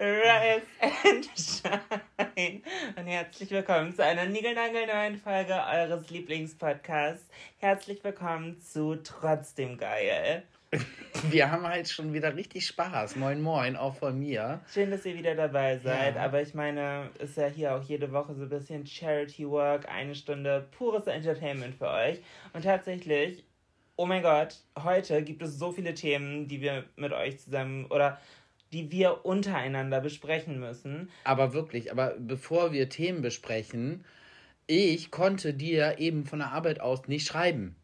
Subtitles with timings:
[0.00, 2.62] Rise and Shine.
[2.96, 7.28] Und herzlich willkommen zu einer niegelnagelneuen Folge eures Lieblingspodcasts.
[7.58, 10.44] Herzlich willkommen zu Trotzdem Geil.
[11.30, 13.16] Wir haben halt schon wieder richtig Spaß.
[13.16, 14.60] Moin, moin, auch von mir.
[14.72, 16.14] Schön, dass ihr wieder dabei seid.
[16.14, 16.22] Ja.
[16.22, 20.14] Aber ich meine, ist ja hier auch jede Woche so ein bisschen Charity Work, eine
[20.14, 22.20] Stunde pures Entertainment für euch.
[22.52, 23.42] Und tatsächlich,
[23.96, 28.20] oh mein Gott, heute gibt es so viele Themen, die wir mit euch zusammen oder
[28.72, 31.10] die wir untereinander besprechen müssen.
[31.24, 34.04] Aber wirklich, aber bevor wir Themen besprechen,
[34.66, 37.76] ich konnte dir eben von der Arbeit aus nicht schreiben.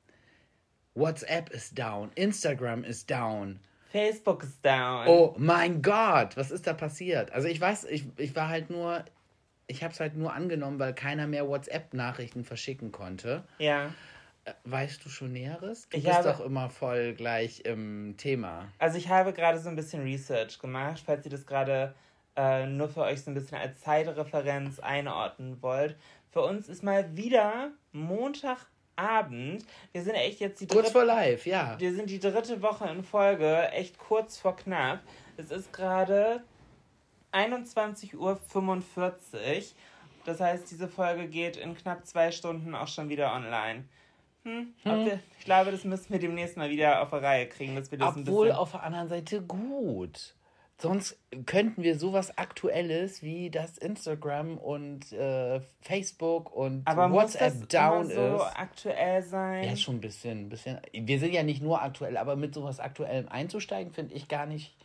[0.94, 3.59] WhatsApp ist down, Instagram ist down.
[3.91, 5.06] Facebook ist down.
[5.06, 7.32] Oh mein Gott, was ist da passiert?
[7.32, 9.04] Also ich weiß, ich, ich war halt nur,
[9.66, 13.44] ich habe es halt nur angenommen, weil keiner mehr WhatsApp-Nachrichten verschicken konnte.
[13.59, 13.94] Ja.
[14.65, 15.88] Weißt du schon Näheres?
[15.88, 18.69] Du Ich bist habe- doch immer voll gleich im Thema.
[18.78, 21.94] Also ich habe gerade so ein bisschen Research gemacht, falls ihr das gerade
[22.37, 25.97] äh, nur für euch so ein bisschen als Zeitreferenz einordnen wollt.
[26.31, 29.65] Für uns ist mal wieder Montagabend.
[29.93, 31.78] Wir sind echt jetzt die Kurz dritte, vor live, ja.
[31.78, 35.00] wir sind die dritte Woche in Folge, echt kurz vor knapp.
[35.37, 36.43] Es ist gerade
[37.33, 38.34] 21.45 Uhr.
[40.25, 43.84] Das heißt, diese Folge geht in knapp zwei Stunden auch schon wieder online.
[44.44, 47.91] Hm, wir, ich glaube, das müssen wir demnächst mal wieder auf die Reihe kriegen, dass
[47.91, 50.34] wir das Obwohl auf der anderen Seite gut.
[50.77, 51.16] Sonst
[51.47, 57.69] könnten wir sowas Aktuelles wie das Instagram und äh, Facebook und Aber WhatsApp muss das
[57.69, 58.56] down immer so ist.
[58.56, 59.65] aktuell sein?
[59.65, 60.81] Ja, schon ein bisschen, ein bisschen.
[60.93, 64.77] Wir sind ja nicht nur aktuell, aber mit sowas Aktuellem einzusteigen, finde ich gar nicht.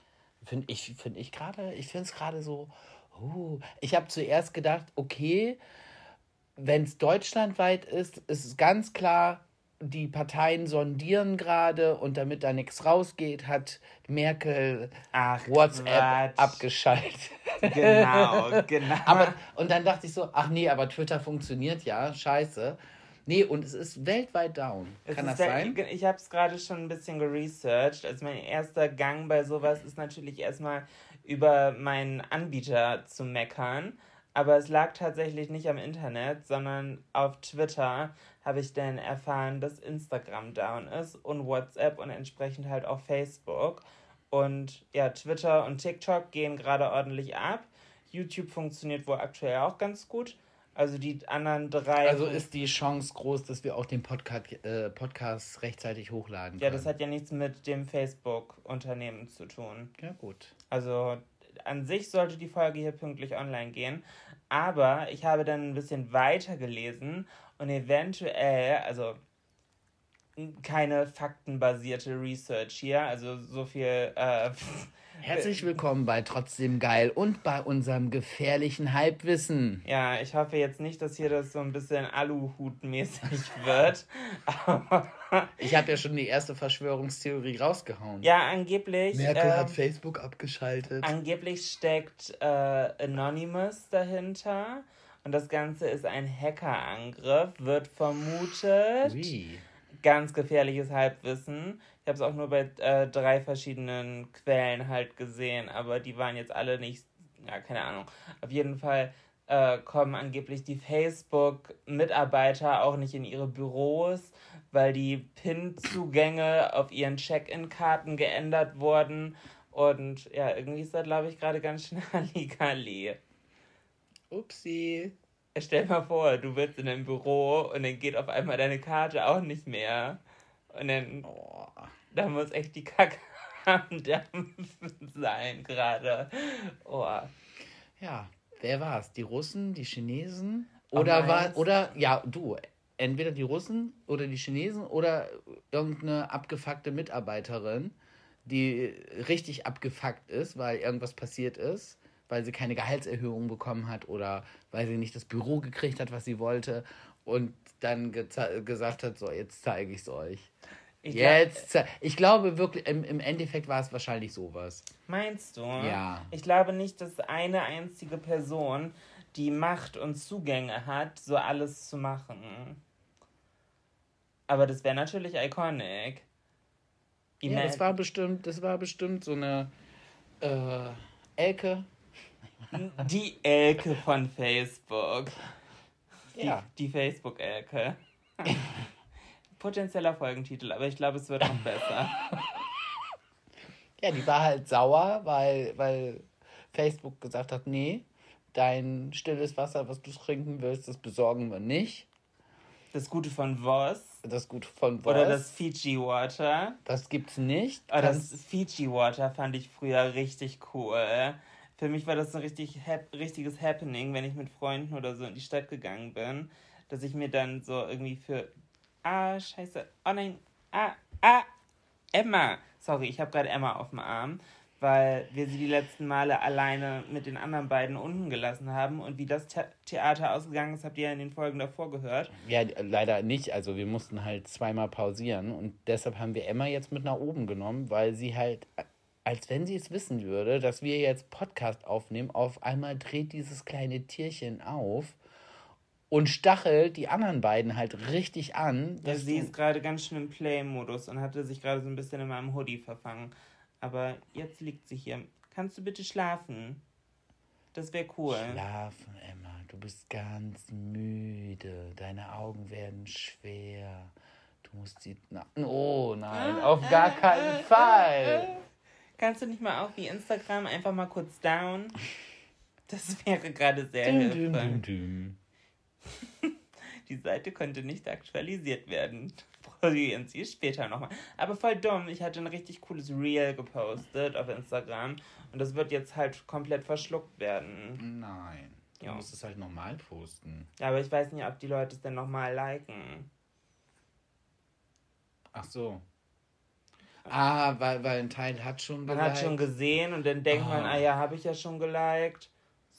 [0.46, 2.70] Finde ich, finde ich gerade, ich finde es gerade so.
[3.20, 5.58] Uh, ich habe zuerst gedacht, okay,
[6.56, 9.42] wenn es deutschlandweit ist, ist es ganz klar,
[9.82, 16.34] die Parteien sondieren gerade und damit da nichts rausgeht, hat Merkel Ach, WhatsApp Quatsch.
[16.38, 17.32] abgeschaltet.
[17.74, 18.96] Genau, genau.
[19.06, 22.78] aber, und dann dachte ich so, ach nee, aber Twitter funktioniert ja, scheiße.
[23.26, 24.88] Nee, und es ist weltweit down.
[25.06, 25.76] Es Kann das der- sein?
[25.92, 28.06] Ich habe es gerade schon ein bisschen geresearched.
[28.06, 30.88] Also mein erster Gang bei sowas ist natürlich erstmal
[31.24, 33.94] über meinen Anbieter zu meckern.
[34.34, 38.16] Aber es lag tatsächlich nicht am Internet, sondern auf Twitter
[38.50, 43.84] habe ich dann erfahren, dass Instagram down ist und WhatsApp und entsprechend halt auch Facebook.
[44.32, 47.64] Und ja, Twitter und TikTok gehen gerade ordentlich ab.
[48.10, 50.36] YouTube funktioniert wohl aktuell auch ganz gut.
[50.74, 52.10] Also die anderen drei.
[52.10, 56.70] Also ist die Chance groß, dass wir auch den Podcast, äh, Podcast rechtzeitig hochladen Ja,
[56.70, 56.78] können.
[56.78, 59.92] das hat ja nichts mit dem Facebook-Unternehmen zu tun.
[60.02, 60.56] ja gut.
[60.72, 61.18] Also
[61.66, 64.04] an sich sollte die Folge hier pünktlich online gehen.
[64.50, 69.16] Aber ich habe dann ein bisschen weiter gelesen und eventuell, also
[70.64, 74.12] keine faktenbasierte Research hier, also so viel.
[74.16, 74.52] Äh,
[75.22, 79.84] Herzlich willkommen bei Trotzdem Geil und bei unserem gefährlichen Halbwissen.
[79.86, 84.06] ja, ich hoffe jetzt nicht, dass hier das so ein bisschen Aluhut-mäßig wird.
[85.60, 88.24] Ich habe ja schon die erste Verschwörungstheorie rausgehauen.
[88.24, 89.16] ja, angeblich.
[89.16, 91.04] Merkel ähm, hat Facebook abgeschaltet.
[91.04, 94.82] Angeblich steckt äh, Anonymous dahinter
[95.24, 99.14] und das Ganze ist ein Hackerangriff, wird vermutet.
[99.14, 99.60] Wie?
[100.02, 101.82] ganz gefährliches Halbwissen.
[102.10, 106.36] Ich habe es auch nur bei äh, drei verschiedenen Quellen halt gesehen, aber die waren
[106.36, 107.06] jetzt alle nicht,
[107.48, 108.06] ja, keine Ahnung.
[108.42, 109.14] Auf jeden Fall
[109.46, 114.32] äh, kommen angeblich die Facebook-Mitarbeiter auch nicht in ihre Büros,
[114.72, 119.38] weil die PIN-Zugänge auf ihren Check-in-Karten geändert wurden.
[119.70, 123.14] Und ja, irgendwie ist da, glaube ich, gerade ganz schnell Halligalli.
[124.32, 125.16] Upsi.
[125.60, 129.28] Stell mal vor, du bist in einem Büro und dann geht auf einmal deine Karte
[129.28, 130.20] auch nicht mehr.
[130.70, 131.68] Und dann, Oh.
[132.14, 133.18] Da muss echt die Kacke
[133.66, 136.30] am Dampfen sein gerade.
[136.86, 137.20] Oh.
[138.00, 138.30] Ja,
[138.62, 139.12] wer war's?
[139.14, 140.70] Die Russen, die Chinesen?
[140.92, 142.56] Oh, Oder war, meinst- oder, ja, du,
[142.98, 145.30] entweder die Russen oder die Chinesen oder
[145.72, 147.92] irgendeine abgefuckte Mitarbeiterin,
[148.46, 148.86] die
[149.28, 154.88] richtig abgefuckt ist, weil irgendwas passiert ist, weil sie keine Gehaltserhöhung bekommen hat oder weil
[154.88, 156.84] sie nicht das Büro gekriegt hat, was sie wollte
[157.26, 160.52] und dann gesagt hat, so, jetzt zeige ich es euch.
[161.02, 164.84] Ich Jetzt, zei- ich glaube wirklich, im, im Endeffekt war es wahrscheinlich sowas.
[165.08, 165.62] Meinst du?
[165.62, 166.26] Ja.
[166.32, 168.94] Ich glaube nicht, dass eine einzige Person
[169.38, 172.82] die Macht und Zugänge hat, so alles zu machen.
[174.48, 176.22] Aber das wäre natürlich iconic.
[177.42, 179.72] Ja, das war bestimmt, das war bestimmt so eine
[180.42, 180.90] äh,
[181.38, 181.86] Elke.
[183.10, 185.28] die Elke von Facebook.
[186.36, 186.64] Die, Ja.
[186.78, 187.96] die Facebook-Elke.
[189.60, 192.10] Potenzieller Folgentitel, aber ich glaube, es wird noch besser.
[194.02, 196.24] Ja, die war halt sauer, weil, weil
[196.74, 198.06] Facebook gesagt hat, nee,
[198.54, 202.08] dein stilles Wasser, was du trinken willst, das besorgen wir nicht.
[202.94, 205.12] Das Gute von Voss Das gut von Voss.
[205.14, 206.76] oder das Fiji Water.
[206.86, 207.84] das gibt's nicht.
[207.90, 208.02] Oh, das
[208.32, 211.36] Kannst- Fiji Water fand ich früher richtig cool.
[211.78, 215.24] Für mich war das ein richtig hap richtiges Happening, wenn ich mit Freunden oder so
[215.26, 216.50] in die Stadt gegangen bin,
[216.90, 218.52] dass ich mir dann so irgendwie für
[219.04, 220.40] ah Scheiße, oh nein,
[220.72, 221.44] ah ah.
[222.12, 224.40] Emma, sorry, ich habe gerade Emma auf dem Arm,
[224.80, 229.00] weil wir sie die letzten Male alleine mit den anderen beiden unten gelassen haben.
[229.00, 232.32] Und wie das The Theater ausgegangen ist, habt ihr ja in den Folgen davor gehört.
[232.48, 233.54] ja, leider nicht.
[233.54, 235.52] Also wir mussten halt zweimal pausieren.
[235.52, 238.66] Und deshalb haben wir Emma jetzt mit nach oben genommen, weil sie halt,
[239.24, 243.66] als wenn sie es wissen würde, dass wir jetzt Podcast aufnehmen, auf einmal dreht dieses
[243.66, 245.14] kleine Tierchen auf
[246.10, 249.00] und stachelt die anderen beiden halt richtig an.
[249.06, 252.22] Ja, sie ist gerade ganz schön im Play-Modus und hatte sich gerade so ein bisschen
[252.22, 253.32] in meinem Hoodie verfangen.
[253.80, 255.24] Aber jetzt liegt sie hier.
[255.54, 256.82] Kannst du bitte schlafen?
[257.74, 258.36] Das wäre cool.
[258.52, 259.56] Schlafen, Emma.
[259.68, 261.92] Du bist ganz müde.
[261.96, 264.12] Deine Augen werden schwer.
[264.64, 265.16] Du musst sie.
[265.30, 268.58] Na, oh nein, auf gar keinen Fall.
[269.18, 271.88] Kannst du nicht mal auch wie Instagram einfach mal kurz down?
[272.88, 274.64] Das wäre gerade sehr düm, hilfreich.
[274.64, 275.39] düm, düm.
[277.10, 279.34] Die Seite konnte nicht aktualisiert werden.
[279.64, 281.10] Probieren Sie es später nochmal.
[281.38, 282.08] Aber voll dumm.
[282.08, 285.16] Ich hatte ein richtig cooles Reel gepostet auf Instagram.
[285.52, 288.20] Und das wird jetzt halt komplett verschluckt werden.
[288.20, 288.72] Nein.
[289.00, 289.14] Du Ja.
[289.14, 290.68] musst es halt normal posten.
[290.80, 293.30] Ja, aber ich weiß nicht, ob die Leute es denn nochmal liken.
[295.54, 296.02] Ach so.
[297.24, 299.74] Ah, weil, weil ein Teil hat schon Man hat schon geliked.
[299.78, 300.92] gesehen und dann denkt man, Ah.
[300.94, 302.50] ah ja, habe ich ja schon geliked.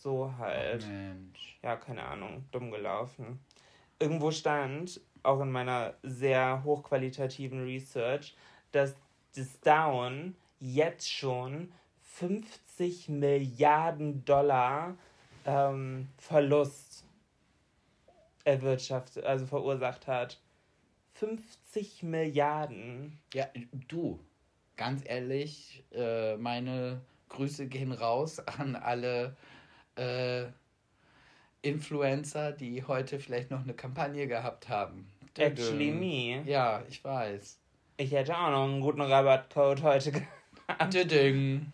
[0.03, 0.87] So halt.
[0.89, 1.59] Mensch.
[1.63, 3.39] Ja, keine Ahnung, dumm gelaufen.
[3.99, 8.35] Irgendwo stand, auch in meiner sehr hochqualitativen Research,
[8.73, 8.95] dass
[9.37, 11.71] das Down jetzt schon
[12.01, 14.97] 50 Milliarden Dollar
[15.45, 17.05] ähm, Verlust
[18.45, 20.41] erwirtschaftet, also verursacht hat.
[21.13, 23.19] 50 Milliarden.
[23.35, 23.49] Ja,
[23.89, 24.19] du,
[24.79, 29.37] ganz ehrlich, äh, meine Grüße gehen raus an alle
[29.97, 30.47] äh,
[31.63, 35.07] Influencer, die heute vielleicht noch eine Kampagne gehabt haben.
[35.37, 36.43] Actually me.
[36.49, 37.59] Ja, ich weiß.
[37.97, 40.13] Ich hätte auch noch einen guten Rabattcode heute
[40.69, 40.95] gehabt.
[40.95, 41.73] Düding.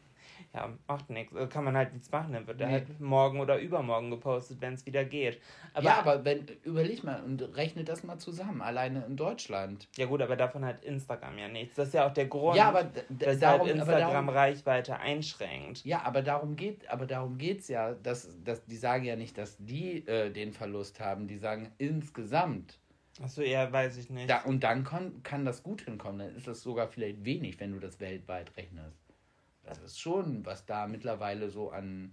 [0.56, 1.34] Ja, macht nichts.
[1.50, 2.32] Kann man halt nichts machen.
[2.32, 2.64] Dann wird Nee.
[2.64, 5.38] halt morgen oder übermorgen gepostet, wenn es wieder geht.
[5.74, 9.86] Aber, ja, aber wenn, überleg mal und rechne das mal zusammen, alleine in Deutschland.
[9.98, 11.74] Ja gut, aber davon hat Instagram ja nichts.
[11.76, 14.28] Das ist ja auch der Grund, Ja, aber d- d- weshalb darum- aber Instagram darum-
[14.30, 15.84] Reichweite einschränkt.
[15.84, 19.58] Ja, aber darum geht, aber darum geht's ja, dass, dass die sagen ja nicht, dass
[19.58, 22.78] die äh, den Verlust haben, die sagen insgesamt.
[23.22, 24.28] Achso, ja, weiß ich nicht.
[24.28, 26.18] Da, und dann kann, kann das gut hinkommen.
[26.18, 29.05] Dann ist das sogar vielleicht wenig, wenn du das weltweit rechnest.
[29.66, 32.12] Das ist schon, was da mittlerweile so an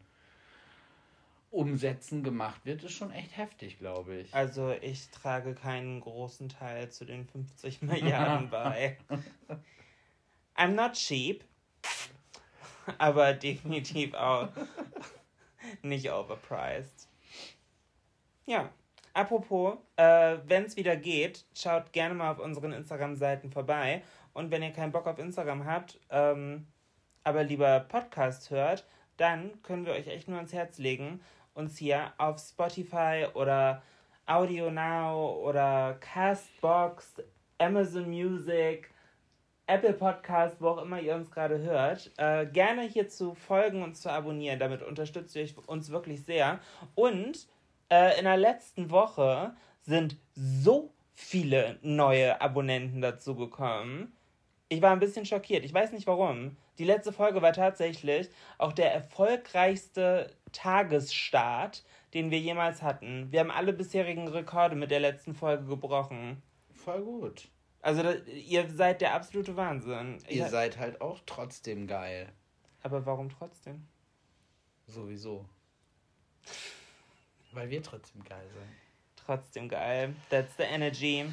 [1.52, 4.34] Umsätzen gemacht wird, ist schon echt heftig, glaube ich.
[4.34, 8.98] Also ich trage keinen großen Teil zu den 50 Milliarden bei.
[10.56, 11.44] I'm not cheap,
[12.98, 14.50] aber definitiv auch
[15.84, 17.08] nicht overpriced.
[18.46, 18.72] Ja,
[19.14, 24.02] Apropos, äh, wenn es wieder geht, schaut gerne mal auf unseren Instagram-Seiten vorbei.
[24.34, 26.66] Und wenn ihr keinen Bock auf Instagram habt, ähm,
[27.24, 28.86] aber lieber Podcast hört,
[29.18, 31.22] dann können wir euch echt nur ans Herz legen,
[31.54, 33.82] uns hier auf Spotify oder
[34.26, 37.16] Audio Now oder Castbox,
[37.58, 38.90] Amazon Music,
[39.68, 43.96] Apple Podcast, wo auch immer ihr uns gerade hört, äh, gerne hier zu folgen und
[43.96, 44.60] zu abonnieren.
[44.60, 46.60] Damit unterstützt ihr uns wirklich sehr.
[46.96, 47.48] Und
[47.90, 54.14] äh, in der letzten Woche sind so viele neue Abonnenten dazugekommen.
[54.74, 55.64] Ich war ein bisschen schockiert.
[55.66, 56.58] Ich weiß nicht warum.
[56.80, 58.28] Die letzte Folge war tatsächlich
[58.58, 61.84] auch der erfolgreichste Tagesstart,
[62.16, 63.32] den wir jemals hatten.
[63.32, 66.42] Wir haben alle bisherigen Rekorde mit der letzten Folge gebrochen.
[66.74, 67.50] Voll gut.
[67.84, 70.18] Also da, ihr seid der absolute Wahnsinn.
[70.28, 72.34] Ihr seid halt auch trotzdem geil.
[72.82, 73.88] Aber warum trotzdem?
[74.88, 75.46] Sowieso.
[77.52, 79.24] Weil wir trotzdem geil sind.
[79.24, 80.16] Trotzdem geil.
[80.32, 81.26] That's the energy.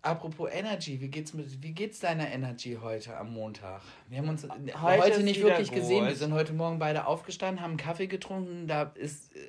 [0.00, 3.82] Apropos Energy, wie geht's mit wie geht's deiner Energy heute am Montag?
[4.08, 6.00] Wir haben uns heute, Heute nicht wirklich gesehen.
[6.00, 6.08] gut.
[6.08, 8.68] Wir sind heute Morgen beide aufgestanden, haben Kaffee getrunken.
[8.68, 9.40] Da ist äh,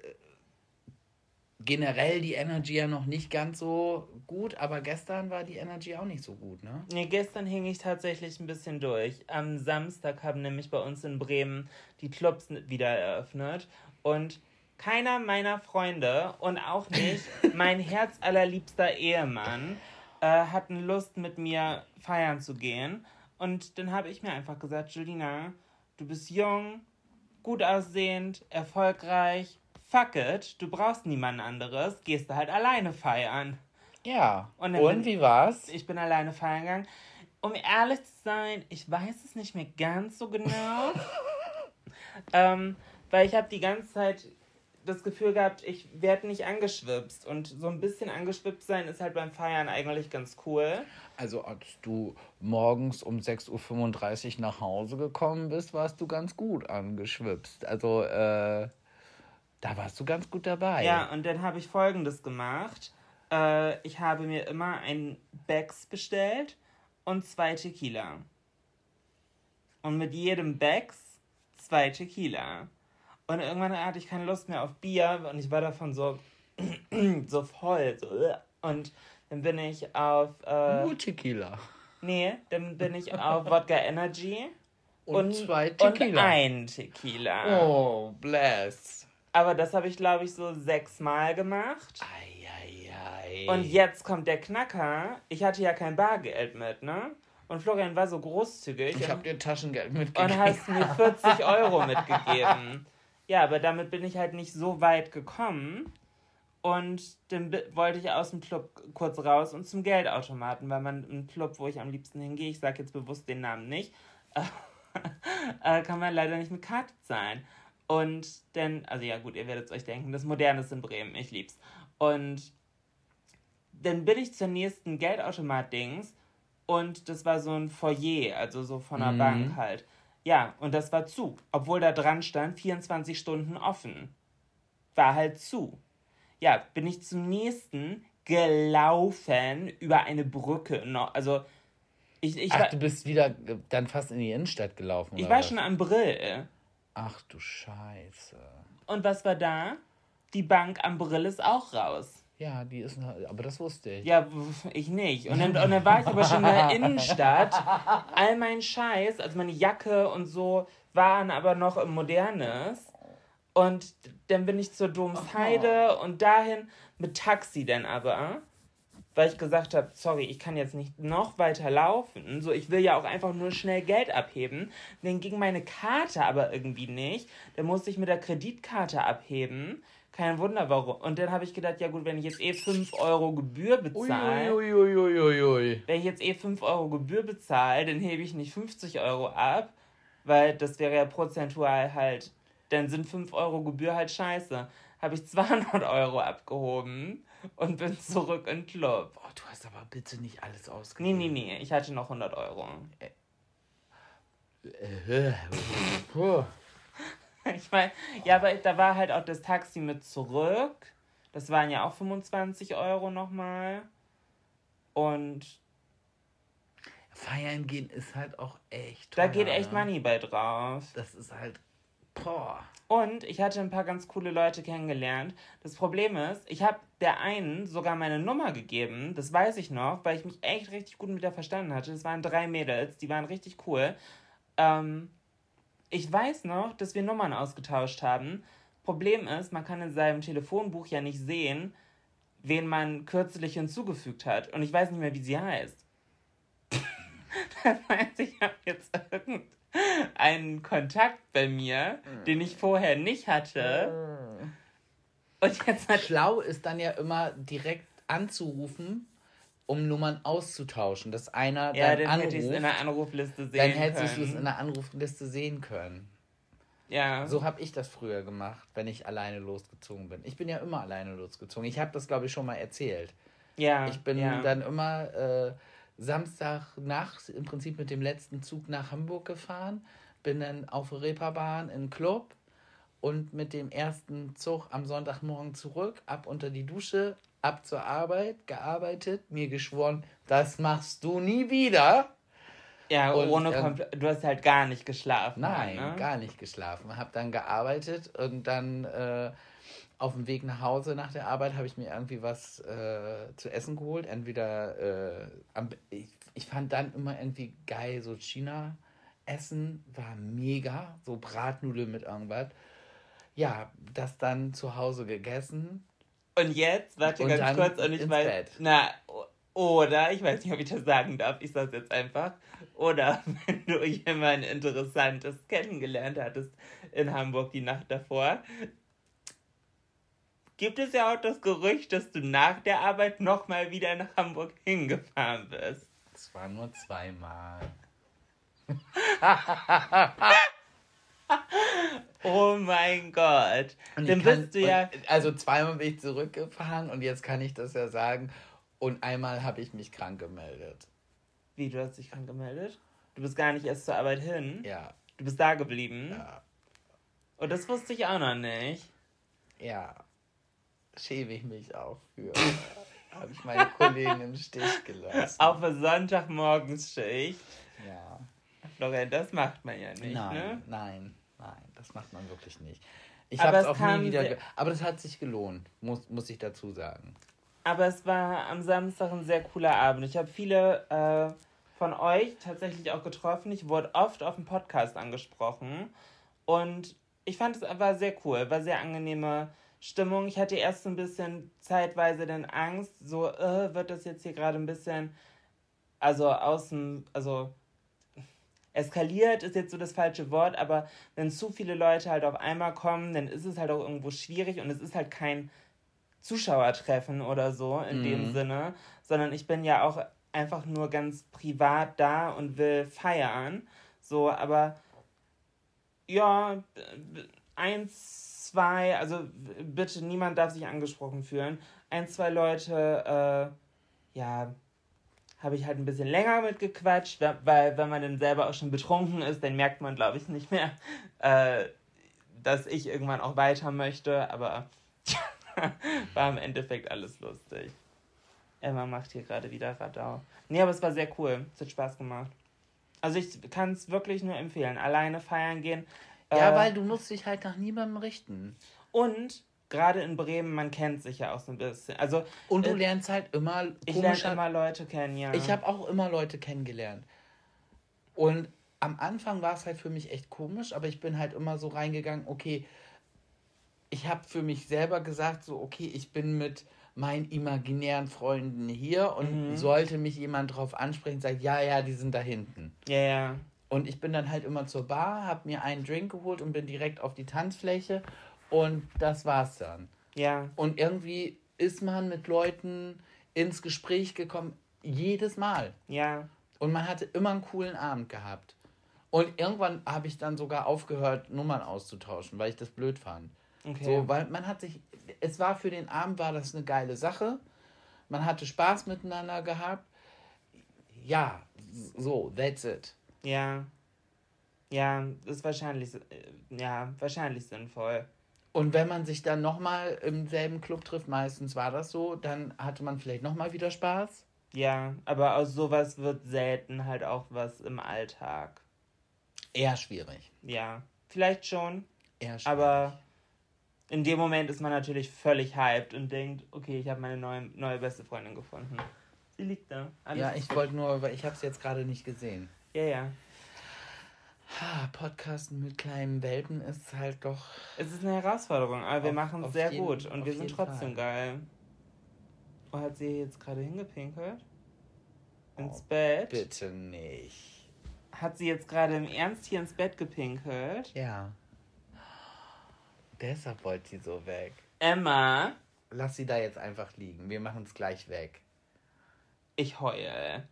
[1.60, 6.06] generell die Energy ja noch nicht ganz so gut, aber gestern war die Energy auch
[6.06, 6.84] nicht so gut, ne?
[6.92, 9.20] Nee, gestern hing ich tatsächlich ein bisschen durch.
[9.28, 11.70] Am Samstag haben nämlich bei uns in Bremen
[12.02, 13.68] die Clubs wieder eröffnet
[14.02, 14.40] und
[14.80, 19.78] keiner meiner Freunde und auch nicht mein herzallerliebster Ehemann
[20.22, 23.06] äh, hatten Lust mit mir feiern zu gehen.
[23.38, 25.54] Und dann habe ich mir einfach gesagt, Julina,
[25.98, 26.82] du bist jung,
[27.44, 29.60] gut aussehend, erfolgreich.
[29.88, 33.58] Fuck it, du brauchst niemand anderes, gehst du halt alleine feiern.
[34.06, 34.52] Ja.
[34.58, 35.68] Und Und, bin- wie war's?
[35.70, 36.88] Ich bin alleine feiern gegangen.
[37.42, 40.92] Um ehrlich zu sein, ich weiß es nicht mehr ganz so genau.
[42.34, 42.76] ähm,
[43.10, 44.26] weil ich habe die ganze Zeit
[44.86, 47.26] das Gefühl gehabt, ich werde nicht angeschwipst.
[47.26, 50.86] Und so ein bisschen angeschwipst sein ist halt beim Feiern eigentlich ganz cool.
[51.18, 56.70] Also, als du morgens um 6.35 Uhr nach Hause gekommen bist, warst du ganz gut
[56.70, 57.66] angeschwipst.
[57.66, 58.70] Also, äh,
[59.62, 60.86] da warst du ganz gut dabei.
[60.86, 62.94] Ja, und dann habe ich folgendes gemacht.
[63.32, 65.18] Äh, ich habe mir immer ein
[65.48, 66.58] Becks bestellt
[67.04, 68.20] und zwei Tequila.
[69.82, 71.20] Und mit jedem Becks
[71.58, 72.68] zwei Tequila.
[73.30, 76.18] Und irgendwann hatte ich keine Lust mehr auf Bier und ich war davon so,
[77.28, 77.96] so voll.
[78.00, 78.08] So.
[78.64, 78.92] Und
[79.30, 80.30] dann bin ich auf.
[80.48, 81.60] Äh, Nur Tequila.
[82.02, 84.50] nee, dann bin ich auf Wodka Energy.
[85.06, 86.24] Und, zwei Und Tequila.
[86.24, 87.62] ein Tequila.
[87.62, 89.08] Oh, bless.
[89.32, 92.00] Aber das habe ich, glaube ich, so sechsmal gemacht.
[92.00, 93.48] Eieiei.
[93.48, 95.18] Und jetzt kommt der Knacker.
[95.30, 97.12] Ich hatte ja kein Bargeld mit, ne?
[97.48, 100.38] Und Florian war so großzügig ich habe und, dir Taschengeld und mitgegeben.
[100.38, 102.88] hast mir 40 Euro mitgegeben.
[103.30, 105.86] Ja, aber damit bin ich halt nicht so weit gekommen.
[106.62, 111.28] Und dann wollte ich aus dem Club kurz raus und zum Geldautomaten, weil man im
[111.28, 113.94] Club, wo ich am liebsten hingehe, ich sage jetzt bewusst den Namen nicht,
[115.64, 117.46] äh, kann man leider nicht mit Karte zahlen.
[117.88, 121.14] Und dann, also ja gut, ihr werdet es euch denken, das Moderne ist in Bremen,
[121.14, 121.60] ich lieb's.
[122.00, 122.52] Und
[123.72, 126.14] dann bin ich zur nächsten Geldautomat-Dings
[126.66, 129.18] und das war so ein Foyer, also so von der Mhm.
[129.20, 129.86] Bank halt.
[130.30, 134.14] Ja, und das war zu, obwohl da dran stand 24 Stunden offen.
[134.94, 135.82] War halt zu.
[136.40, 140.86] Ja, bin ich zum nächsten gelaufen über eine Brücke.
[140.86, 141.16] noch.
[141.16, 141.44] Also,
[142.22, 143.32] ich, ich, Ach, war, du bist wieder
[143.70, 145.18] dann fast in die Innenstadt gelaufen.
[145.18, 145.50] ich war was?
[145.50, 146.48] schon am Brill.
[146.94, 148.38] Ach du Scheiße.
[148.86, 149.78] Und was war da?
[150.36, 152.19] Die Bank am Brill ist auch raus.
[152.40, 154.06] Ja, die ist noch, aber das wusste ich.
[154.06, 154.26] Ja,
[154.72, 155.28] ich nicht.
[155.28, 157.54] Und dann, und dann war ich aber schon in der Innenstadt.
[158.16, 162.94] All mein Scheiß, also meine Jacke und so, waren aber noch im Modernes.
[163.54, 163.94] Und
[164.28, 168.42] dann bin ich zur Domsheide und dahin mit Taxi dann aber.
[169.16, 172.42] Weil ich gesagt habe, sorry, ich kann jetzt nicht noch weiter laufen.
[172.42, 174.72] So, ich will ja auch einfach nur schnell Geld abheben.
[175.02, 177.28] Dann ging meine Karte aber irgendwie nicht.
[177.58, 179.84] Dann musste ich mit der Kreditkarte abheben.
[180.20, 180.98] Kein Wunder warum.
[180.98, 184.58] Und dann habe ich gedacht, ja gut, wenn ich jetzt eh 5 Euro Gebühr bezahle,
[184.58, 189.72] wenn ich jetzt eh 5 Euro Gebühr bezahle, dann hebe ich nicht 50 Euro ab,
[190.26, 192.34] weil das wäre ja prozentual halt,
[192.68, 194.68] dann sind 5 Euro Gebühr halt scheiße.
[195.02, 199.18] Habe ich 200 Euro abgehoben und bin zurück in den Club.
[199.24, 201.18] Oh, du hast aber bitte nicht alles Nee, ausgegeben.
[201.18, 202.68] nee, nee, ich hatte noch 100 Euro.
[203.00, 203.12] Äh,
[206.12, 206.44] puh.
[207.56, 207.92] Ich meine,
[208.26, 210.94] ja, aber da war halt auch das Taxi mit zurück.
[211.32, 213.84] Das waren ja auch 25 Euro nochmal.
[214.94, 215.46] Und
[217.12, 219.80] Feiern gehen ist halt auch echt da teuer, geht echt ne?
[219.80, 220.86] Money bei drauf.
[220.94, 221.60] Das ist halt
[222.24, 222.64] Boah.
[222.88, 225.36] Und ich hatte ein paar ganz coole Leute kennengelernt.
[225.62, 229.14] Das Problem ist, ich habe der einen sogar meine Nummer gegeben.
[229.16, 231.92] Das weiß ich noch, weil ich mich echt richtig gut mit der verstanden hatte.
[231.92, 233.96] Das waren drei Mädels, die waren richtig cool.
[234.58, 235.12] Ähm,
[235.90, 238.44] ich weiß noch, dass wir Nummern ausgetauscht haben.
[238.84, 241.74] Problem ist, man kann in seinem Telefonbuch ja nicht sehen,
[242.42, 244.54] wen man kürzlich hinzugefügt hat.
[244.54, 245.86] Und ich weiß nicht mehr, wie sie heißt.
[247.64, 254.50] das heißt, ich habe jetzt irgendeinen Kontakt bei mir, den ich vorher nicht hatte.
[255.42, 259.08] Und jetzt hat Schlau ist dann ja immer direkt anzurufen,
[259.70, 262.34] um Nummern auszutauschen, dass einer ja, dann, anruft.
[262.34, 266.10] hätte in der Anrufliste sehen dann hättest du es in der Anrufliste sehen können.
[266.88, 267.28] Ja.
[267.28, 270.22] So habe ich das früher gemacht, wenn ich alleine losgezogen bin.
[270.24, 271.70] Ich bin ja immer alleine losgezogen.
[271.70, 273.14] Ich habe das, glaube ich, schon mal erzählt.
[273.58, 273.88] ja.
[273.88, 274.42] Ich bin ja.
[274.42, 275.52] dann immer äh,
[276.00, 279.86] Samstag nachts im Prinzip mit dem letzten Zug nach Hamburg gefahren,
[280.24, 282.34] bin dann auf der Reeperbahn in den Club
[283.02, 288.46] und mit dem ersten Zug am Sonntagmorgen zurück, ab unter die Dusche, ab zur Arbeit,
[288.48, 292.10] gearbeitet, mir geschworen, das machst du nie wieder.
[292.90, 295.42] Ja, Und, ohne ähm, Du hast halt gar nicht geschlafen.
[295.42, 295.96] Nein, ne?
[295.98, 296.98] gar nicht geschlafen.
[296.98, 299.32] Habe dann gearbeitet und dann äh,
[300.00, 303.52] auf dem Weg nach Hause nach der Arbeit habe ich mir irgendwie was äh, zu
[303.52, 304.08] essen geholt.
[304.08, 308.76] Entweder, äh, am, ich, ich fand dann immer irgendwie geil, so China
[309.26, 312.48] essen war mega, so Bratnudeln mit irgendwas.
[313.40, 315.88] Ja, das dann zu Hause gegessen.
[316.36, 318.52] Und jetzt, warte Und ganz kurz, und ich weiß, Bett.
[318.60, 318.90] na,
[319.54, 322.34] oder, ich weiß nicht, ob ich das sagen darf, ich sag's jetzt einfach,
[322.76, 326.52] oder wenn du jemand Interessantes kennengelernt hattest
[326.92, 328.44] in Hamburg die Nacht davor,
[330.58, 334.54] gibt es ja auch das Gerücht, dass du nach der Arbeit nochmal wieder nach Hamburg
[334.66, 335.88] hingefahren bist.
[336.14, 337.62] Es war nur zweimal.
[342.24, 343.76] Oh mein Gott.
[343.96, 344.84] Und Dann kann- bist du ja.
[344.94, 348.32] Und, also zweimal bin ich zurückgefahren und jetzt kann ich das ja sagen.
[348.78, 350.88] Und einmal habe ich mich krank gemeldet.
[351.56, 352.78] Wie, du hast dich krank gemeldet?
[353.16, 354.64] Du bist gar nicht erst zur Arbeit hin?
[354.66, 356.10] Ja, Du bist da geblieben?
[356.12, 356.42] ja,
[357.38, 358.84] Und das wusste ich auch noch nicht.
[359.60, 359.96] ja.
[360.98, 362.34] Schäme ich mich auch für.
[363.12, 365.40] habe ich meine Kollegen im Stich gelassen.
[365.40, 367.40] Auf eine Sonntagmorgensschicht.
[367.88, 368.20] Ja.
[368.76, 370.44] Florian, das macht man ja nicht, Nein, ne?
[370.46, 371.16] nein, nein,
[371.80, 372.82] das macht man wirklich nicht.
[373.30, 374.38] Ich Aber habe es auch nie wieder.
[374.56, 377.16] aber das hat sich gelohnt, muss, muss ich dazu sagen.
[377.64, 380.06] Aber es war am Samstag ein sehr cooler Abend.
[380.06, 381.34] Ich habe viele äh,
[381.78, 383.52] von euch tatsächlich auch getroffen.
[383.52, 385.90] Ich wurde oft auf dem Podcast angesprochen.
[386.46, 390.28] Und ich fand es war sehr cool, war sehr angenehme Stimmung.
[390.28, 394.34] Ich hatte erst so ein bisschen zeitweise dann Angst, so äh, wird das jetzt hier
[394.34, 395.16] gerade ein bisschen,
[396.00, 397.54] also außen, also
[398.74, 402.74] eskaliert ist jetzt so das falsche Wort, aber wenn zu viele Leute halt auf einmal
[402.74, 405.50] kommen, dann ist es halt auch irgendwo schwierig und es ist halt kein
[406.22, 412.00] Zuschauertreffen oder so in dem Sinne, sondern ich bin ja auch einfach nur ganz privat
[412.00, 413.68] da und will feiern.
[414.02, 414.76] So, aber
[416.08, 416.64] ja,
[417.56, 419.22] eins, zwei, also
[419.64, 421.60] bitte, niemand darf sich angesprochen fühlen.
[421.90, 423.54] Ein, zwei Leute,
[424.16, 424.56] äh, ja,
[425.42, 429.22] habe ich halt ein bisschen länger mitgequatscht, weil wenn man dann selber auch schon betrunken
[429.22, 430.72] ist, dann merkt man, glaube ich, nicht mehr,
[431.20, 431.66] äh,
[432.44, 434.70] dass ich irgendwann auch weiter möchte, aber
[436.14, 437.72] war im Endeffekt alles lustig.
[438.62, 440.22] Emma macht hier gerade wieder Radau.
[440.50, 441.46] Nee, aber es war sehr cool.
[441.54, 442.32] Es hat Spaß gemacht.
[443.02, 444.78] Also ich kann es wirklich nur empfehlen.
[444.78, 445.88] Alleine feiern gehen.
[446.32, 448.58] Ja, Äh, weil du musst dich halt nach niemandem richten.
[448.92, 451.98] Und gerade in Bremen, man kennt sich ja auch so ein bisschen.
[451.98, 455.34] Also Und du äh, lernst halt immer ich lerne immer Leute kennen, ja.
[455.34, 457.06] Ich habe auch immer Leute kennengelernt.
[458.16, 461.58] Und am Anfang war es halt für mich echt komisch, aber ich bin halt immer
[461.58, 462.66] so reingegangen, okay,
[463.90, 469.16] ich habe für mich selber gesagt, so, okay, ich bin mit meinen imaginären Freunden hier
[469.16, 472.76] und sollte mich jemand drauf ansprechen, sagt, ja, ja, die sind da hinten.
[472.88, 473.36] Ja, ja.
[473.70, 476.66] Und ich bin dann halt immer zur Bar, habe mir einen Drink geholt und bin
[476.66, 478.02] direkt auf die Tanzfläche
[478.50, 479.90] und das war's dann.
[480.16, 480.50] Ja.
[480.56, 483.02] Und irgendwie ist man mit Leuten
[483.34, 485.74] ins Gespräch gekommen, jedes Mal.
[485.88, 486.28] Ja.
[486.60, 488.56] Und man hatte immer einen coolen Abend gehabt.
[489.12, 493.30] Und irgendwann habe ich dann sogar aufgehört, Nummern auszutauschen, weil ich das blöd fand.
[493.64, 493.84] Okay.
[493.84, 494.80] So, weil man hat sich,
[495.20, 497.40] es war für den Abend war das eine geile Sache.
[498.08, 499.86] Man hatte Spaß miteinander gehabt.
[501.04, 501.42] Ja,
[501.98, 502.94] so, that's it.
[503.24, 503.66] Ja.
[504.72, 506.00] Ja, ist wahrscheinlich, äh,
[506.52, 508.06] ja, wahrscheinlich sinnvoll.
[508.52, 512.54] Und wenn man sich dann nochmal im selben Club trifft, meistens war das so, dann
[512.58, 514.26] hatte man vielleicht nochmal wieder Spaß.
[514.54, 518.62] Ja, aber aus sowas wird selten halt auch was im Alltag.
[519.54, 520.32] Eher schwierig.
[520.42, 521.86] Ja, vielleicht schon.
[522.20, 523.00] Eher Aber
[523.90, 527.50] in dem Moment ist man natürlich völlig hyped und denkt, okay, ich habe meine neue,
[527.56, 528.78] neue beste Freundin gefunden.
[529.38, 529.92] Sie liegt da.
[530.04, 532.50] Alles Ja, ich wollte nur, weil ich habe es jetzt gerade nicht gesehen.
[532.74, 533.12] Ja, ja.
[534.50, 537.46] Ha, Podcasten mit kleinen Welpen ist halt doch.
[537.78, 540.96] Es ist eine Herausforderung, aber wir machen es sehr jeden- gut und wir sind trotzdem
[540.96, 541.06] Fall.
[541.32, 541.40] geil.
[542.72, 544.44] Oh, hat sie jetzt gerade hingepinkelt?
[545.58, 546.30] Ins Oh, Bett?
[546.30, 547.70] Bitte nicht.
[548.12, 550.92] Hat sie jetzt gerade im Ernst hier ins Bett gepinkelt?
[550.94, 551.32] Ja.
[553.22, 554.54] Deshalb wollte sie so weg.
[554.80, 555.54] Emma,
[555.92, 557.30] Lass sie da jetzt einfach liegen.
[557.30, 558.42] Wir machen es gleich weg.
[559.56, 560.48] ich heule.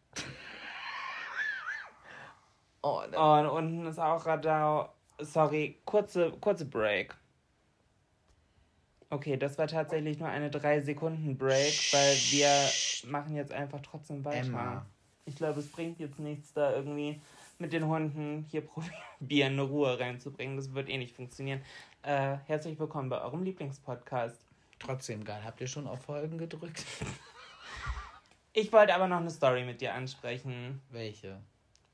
[2.81, 4.89] Oh, da- Oh, und unten ist auch Radau.
[5.19, 7.15] Sorry, kurze, kurze Break.
[9.09, 14.47] Okay, das war tatsächlich nur eine 3-Sekunden-Break, weil wir machen jetzt einfach trotzdem weiter.
[14.47, 14.85] Emma.
[15.25, 17.21] Ich glaube, es bringt jetzt nichts, da irgendwie
[17.57, 18.61] mit den Hunden hier
[19.19, 20.57] probieren, eine Ruhe reinzubringen.
[20.57, 21.61] Das wird eh nicht funktionieren.
[22.03, 24.37] Äh, herzlich willkommen bei eurem Lieblingspodcast.
[24.79, 25.41] Trotzdem geil.
[25.43, 26.85] Habt ihr schon auf Folgen gedrückt?
[28.53, 30.81] Ich wollte aber noch eine Story mit dir ansprechen.
[30.91, 31.39] Welche?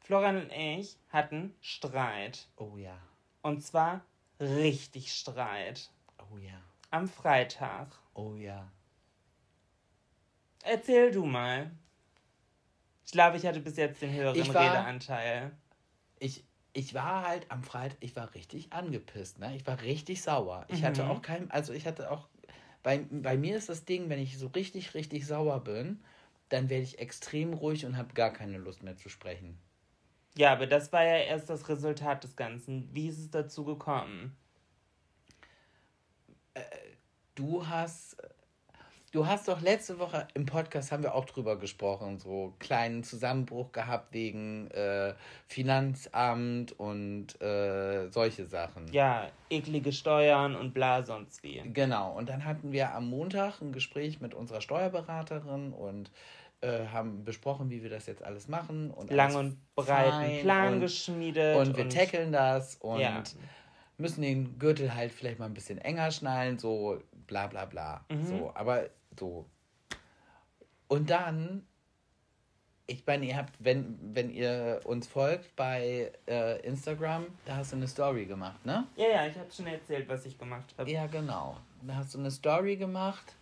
[0.03, 2.47] Florian und ich hatten Streit.
[2.57, 2.97] Oh ja.
[3.41, 4.01] Und zwar
[4.39, 5.89] richtig Streit.
[6.31, 6.61] Oh ja.
[6.91, 7.87] Am Freitag.
[8.13, 8.69] Oh ja.
[10.63, 11.71] Erzähl du mal.
[13.05, 15.51] Ich glaube, ich hatte bis jetzt den höheren Ich war- Redeanteil.
[16.19, 19.55] Ich, ich war halt am Freitag, ich war richtig angepisst, ne?
[19.55, 20.65] Ich war richtig sauer.
[20.69, 21.09] Ich hatte Mhm.
[21.11, 22.27] auch kein, also ich hatte auch,
[22.81, 26.01] bei, bei mir ist das Ding, wenn ich so richtig, richtig sauer bin,
[26.49, 29.57] dann werde ich extrem ruhig und habe gar keine Lust mehr zu sprechen.
[30.37, 32.89] Ja, aber das war ja erst das Resultat des Ganzen.
[32.91, 34.35] Wie ist es dazu gekommen?
[37.35, 38.17] Du hast,
[39.11, 43.71] du hast doch letzte Woche im Podcast haben wir auch drüber gesprochen, so kleinen Zusammenbruch
[43.71, 45.15] gehabt wegen äh,
[45.47, 48.91] Finanzamt und äh, solche Sachen.
[48.91, 51.61] Ja, eklige Steuern und bla sonst wie.
[51.73, 56.11] Genau, und dann hatten wir am Montag ein Gespräch mit unserer Steuerberaterin und
[56.63, 58.89] äh, haben besprochen, wie wir das jetzt alles machen.
[58.91, 61.57] Und Lang und breiten fein Plan und, geschmiedet.
[61.57, 63.21] Und wir tackeln das und Ja.
[63.97, 68.05] müssen den Gürtel halt vielleicht mal ein bisschen enger schnallen, so bla bla bla.
[68.09, 68.25] Mhm.
[68.25, 69.45] So, aber so.
[70.87, 71.65] Und dann,
[72.87, 77.75] ich meine, ihr habt, wenn, wenn ihr uns folgt bei äh, Instagram, da hast du
[77.77, 78.87] eine Story gemacht, ne?
[78.95, 80.89] Ja, ja, ich habe schon erzählt, was ich gemacht habe.
[80.89, 81.57] Ja, genau.
[81.81, 83.35] Da hast du eine Story gemacht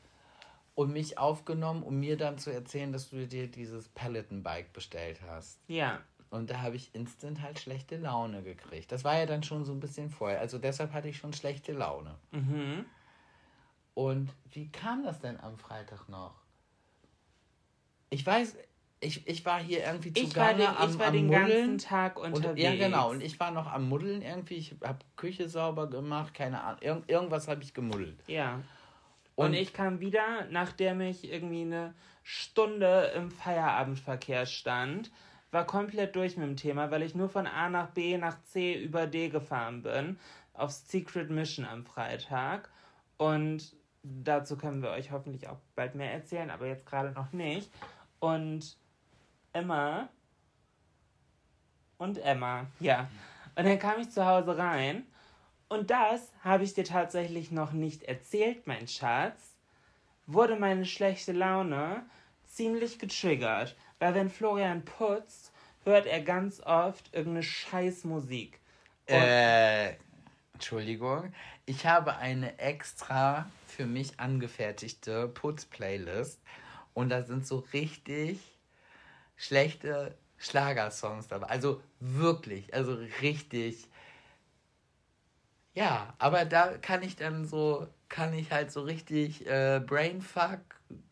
[0.81, 5.59] und mich aufgenommen, um mir dann zu erzählen, dass du dir dieses Peloton-Bike bestellt hast.
[5.67, 5.99] Ja.
[6.29, 8.91] Und da habe ich instant halt schlechte Laune gekriegt.
[8.91, 10.39] Das war ja dann schon so ein bisschen vorher.
[10.39, 12.15] Also deshalb hatte ich schon schlechte Laune.
[12.31, 12.85] Mhm.
[13.93, 16.35] Und wie kam das denn am Freitag noch?
[18.09, 18.55] Ich weiß,
[19.01, 21.47] ich, ich war hier irgendwie Ich zugange war den, am, ich war am den Muddeln.
[21.47, 22.47] ganzen Tag unterwegs.
[22.49, 23.09] Und, ja, genau.
[23.09, 24.55] Und ich war noch am Muddeln irgendwie.
[24.55, 26.81] Ich habe Küche sauber gemacht, keine Ahnung.
[26.81, 28.23] Irgend, irgendwas habe ich gemuddelt.
[28.27, 28.61] Ja.
[29.41, 35.11] Und, Und- ich kam wieder, nachdem ich irgendwie eine Stunde im Feierabendverkehr stand,
[35.49, 38.73] war komplett durch mit dem Thema, weil ich nur von A nach B nach C
[38.81, 40.19] über D gefahren bin,
[40.53, 42.69] aufs Secret Mission am Freitag.
[43.17, 47.71] Und dazu können wir euch hoffentlich auch bald mehr erzählen, aber jetzt gerade noch nicht.
[48.19, 48.77] Und
[49.53, 50.07] Emma
[51.97, 53.09] und Emma, ja.
[53.55, 55.05] Und dann kam ich zu Hause rein
[55.71, 59.55] und das habe ich dir tatsächlich noch nicht erzählt, mein Schatz.
[60.27, 62.03] Wurde meine schlechte Laune
[62.45, 63.77] ziemlich getriggert.
[63.97, 65.53] Weil wenn Florian putzt,
[65.85, 68.59] hört er ganz oft irgendeine Scheißmusik.
[69.07, 69.95] Und Äh,
[70.53, 71.33] Entschuldigung.
[71.65, 76.41] Ich habe eine extra für mich angefertigte Putz-Playlist.
[76.93, 78.39] Und da sind so richtig
[79.37, 81.47] schlechte Schlagersongs dabei.
[81.47, 83.87] Also wirklich, also richtig.
[85.73, 90.59] Ja, aber da kann ich dann so, kann ich halt so richtig äh, Brainfuck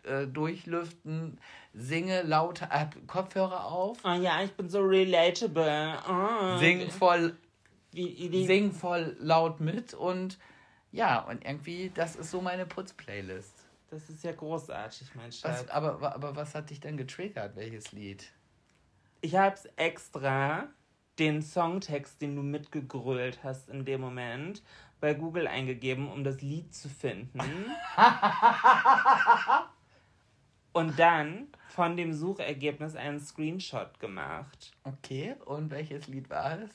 [0.03, 1.39] äh, durchlüften,
[1.73, 5.97] singe laut, hab Kopfhörer auf, oh ja, ich bin so relatable.
[6.09, 6.57] Oh.
[6.57, 7.37] sing voll
[7.91, 10.37] wie, sing voll laut mit und
[10.91, 13.53] ja, und irgendwie, das ist so meine Putz-Playlist.
[13.91, 15.61] Das ist ja großartig, mein Schatz.
[15.61, 18.31] Was, aber, aber was hat dich denn getriggert, welches Lied?
[19.21, 20.67] Ich hab's extra
[21.19, 24.63] den Songtext, den du mitgegrölt hast in dem Moment,
[24.99, 27.39] bei Google eingegeben, um das Lied zu finden.
[30.71, 34.71] Und dann von dem Suchergebnis einen Screenshot gemacht.
[34.84, 36.69] Okay, und welches Lied war es?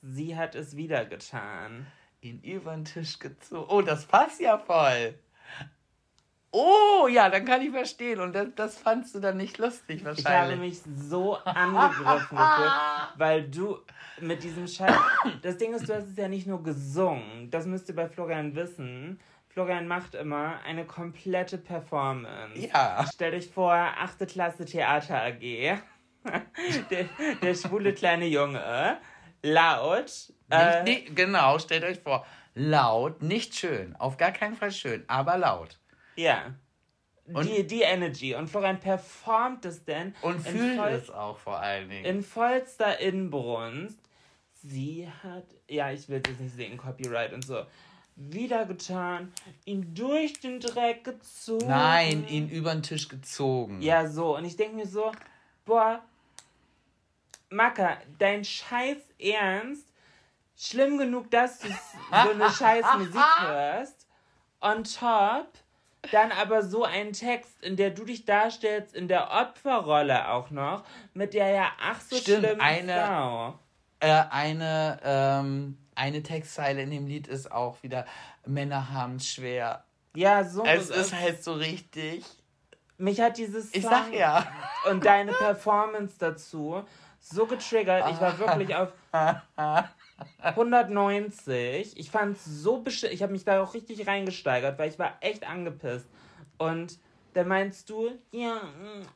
[0.00, 1.86] Sie hat es wieder getan.
[2.20, 3.66] Ihn über den Tisch gezogen.
[3.68, 5.18] Oh, das passt ja voll.
[6.54, 8.20] Oh, ja, dann kann ich verstehen.
[8.20, 10.26] Und das, das fandst du dann nicht lustig wahrscheinlich.
[10.26, 12.72] Ich habe mich so angegriffen gefühlt,
[13.16, 13.78] weil du
[14.20, 14.94] mit diesem Scheiß.
[15.40, 17.50] Das Ding ist, du hast es ja nicht nur gesungen.
[17.50, 19.18] Das müsst ihr bei Florian wissen.
[19.48, 22.58] Florian macht immer eine komplette Performance.
[22.58, 23.06] Ja.
[23.12, 24.28] Stellt euch vor, 8.
[24.28, 25.40] Klasse Theater AG.
[26.90, 27.08] der,
[27.42, 28.98] der schwule kleine Junge.
[29.42, 30.32] Laut.
[30.50, 32.26] Äh, Nicht, nee, genau, stellt euch vor.
[32.54, 33.96] Laut, nicht schön.
[33.96, 35.78] Auf gar keinen Fall schön, aber laut.
[36.16, 36.54] Ja.
[37.32, 38.34] Und- die, die Energy.
[38.34, 40.14] Und Florian performt es denn.
[40.22, 42.04] Und fühlt es auch vor allen Dingen.
[42.04, 43.98] In vollster Inbrunst.
[44.64, 47.64] Sie hat, ja, ich will jetzt nicht sehen, Copyright und so,
[48.14, 49.32] wieder getan,
[49.64, 51.66] ihn durch den Dreck gezogen.
[51.66, 53.80] Nein, ihn über den Tisch gezogen.
[53.82, 54.36] Ja, so.
[54.36, 55.10] Und ich denke mir so,
[55.64, 56.00] boah,
[57.50, 59.86] Macker, dein Scheiß Ernst,
[60.56, 61.74] schlimm genug, dass du so
[62.10, 64.06] eine scheiß Musik hörst.
[64.60, 65.48] On top,
[66.10, 70.82] dann aber so einen Text, in der du dich darstellst, in der Opferrolle auch noch,
[71.14, 73.58] mit der ja ach so Stimmt, schlimmen eine- Frau.
[74.00, 78.04] Äh, eine, ähm, eine Textzeile in dem Lied ist auch wieder,
[78.44, 79.84] Männer haben es schwer.
[80.16, 80.64] Ja, so.
[80.64, 82.24] Es ist halt so richtig.
[82.98, 84.44] mich hat dieses Ich Song sag ja.
[84.90, 86.82] und deine Performance dazu
[87.20, 88.10] so getriggert.
[88.10, 88.88] Ich war wirklich auf
[90.38, 91.98] 190.
[91.98, 95.48] Ich fand's so besch Ich habe mich da auch richtig reingesteigert, weil ich war echt
[95.48, 96.08] angepisst.
[96.58, 96.98] Und
[97.34, 98.60] dann meinst du, ja,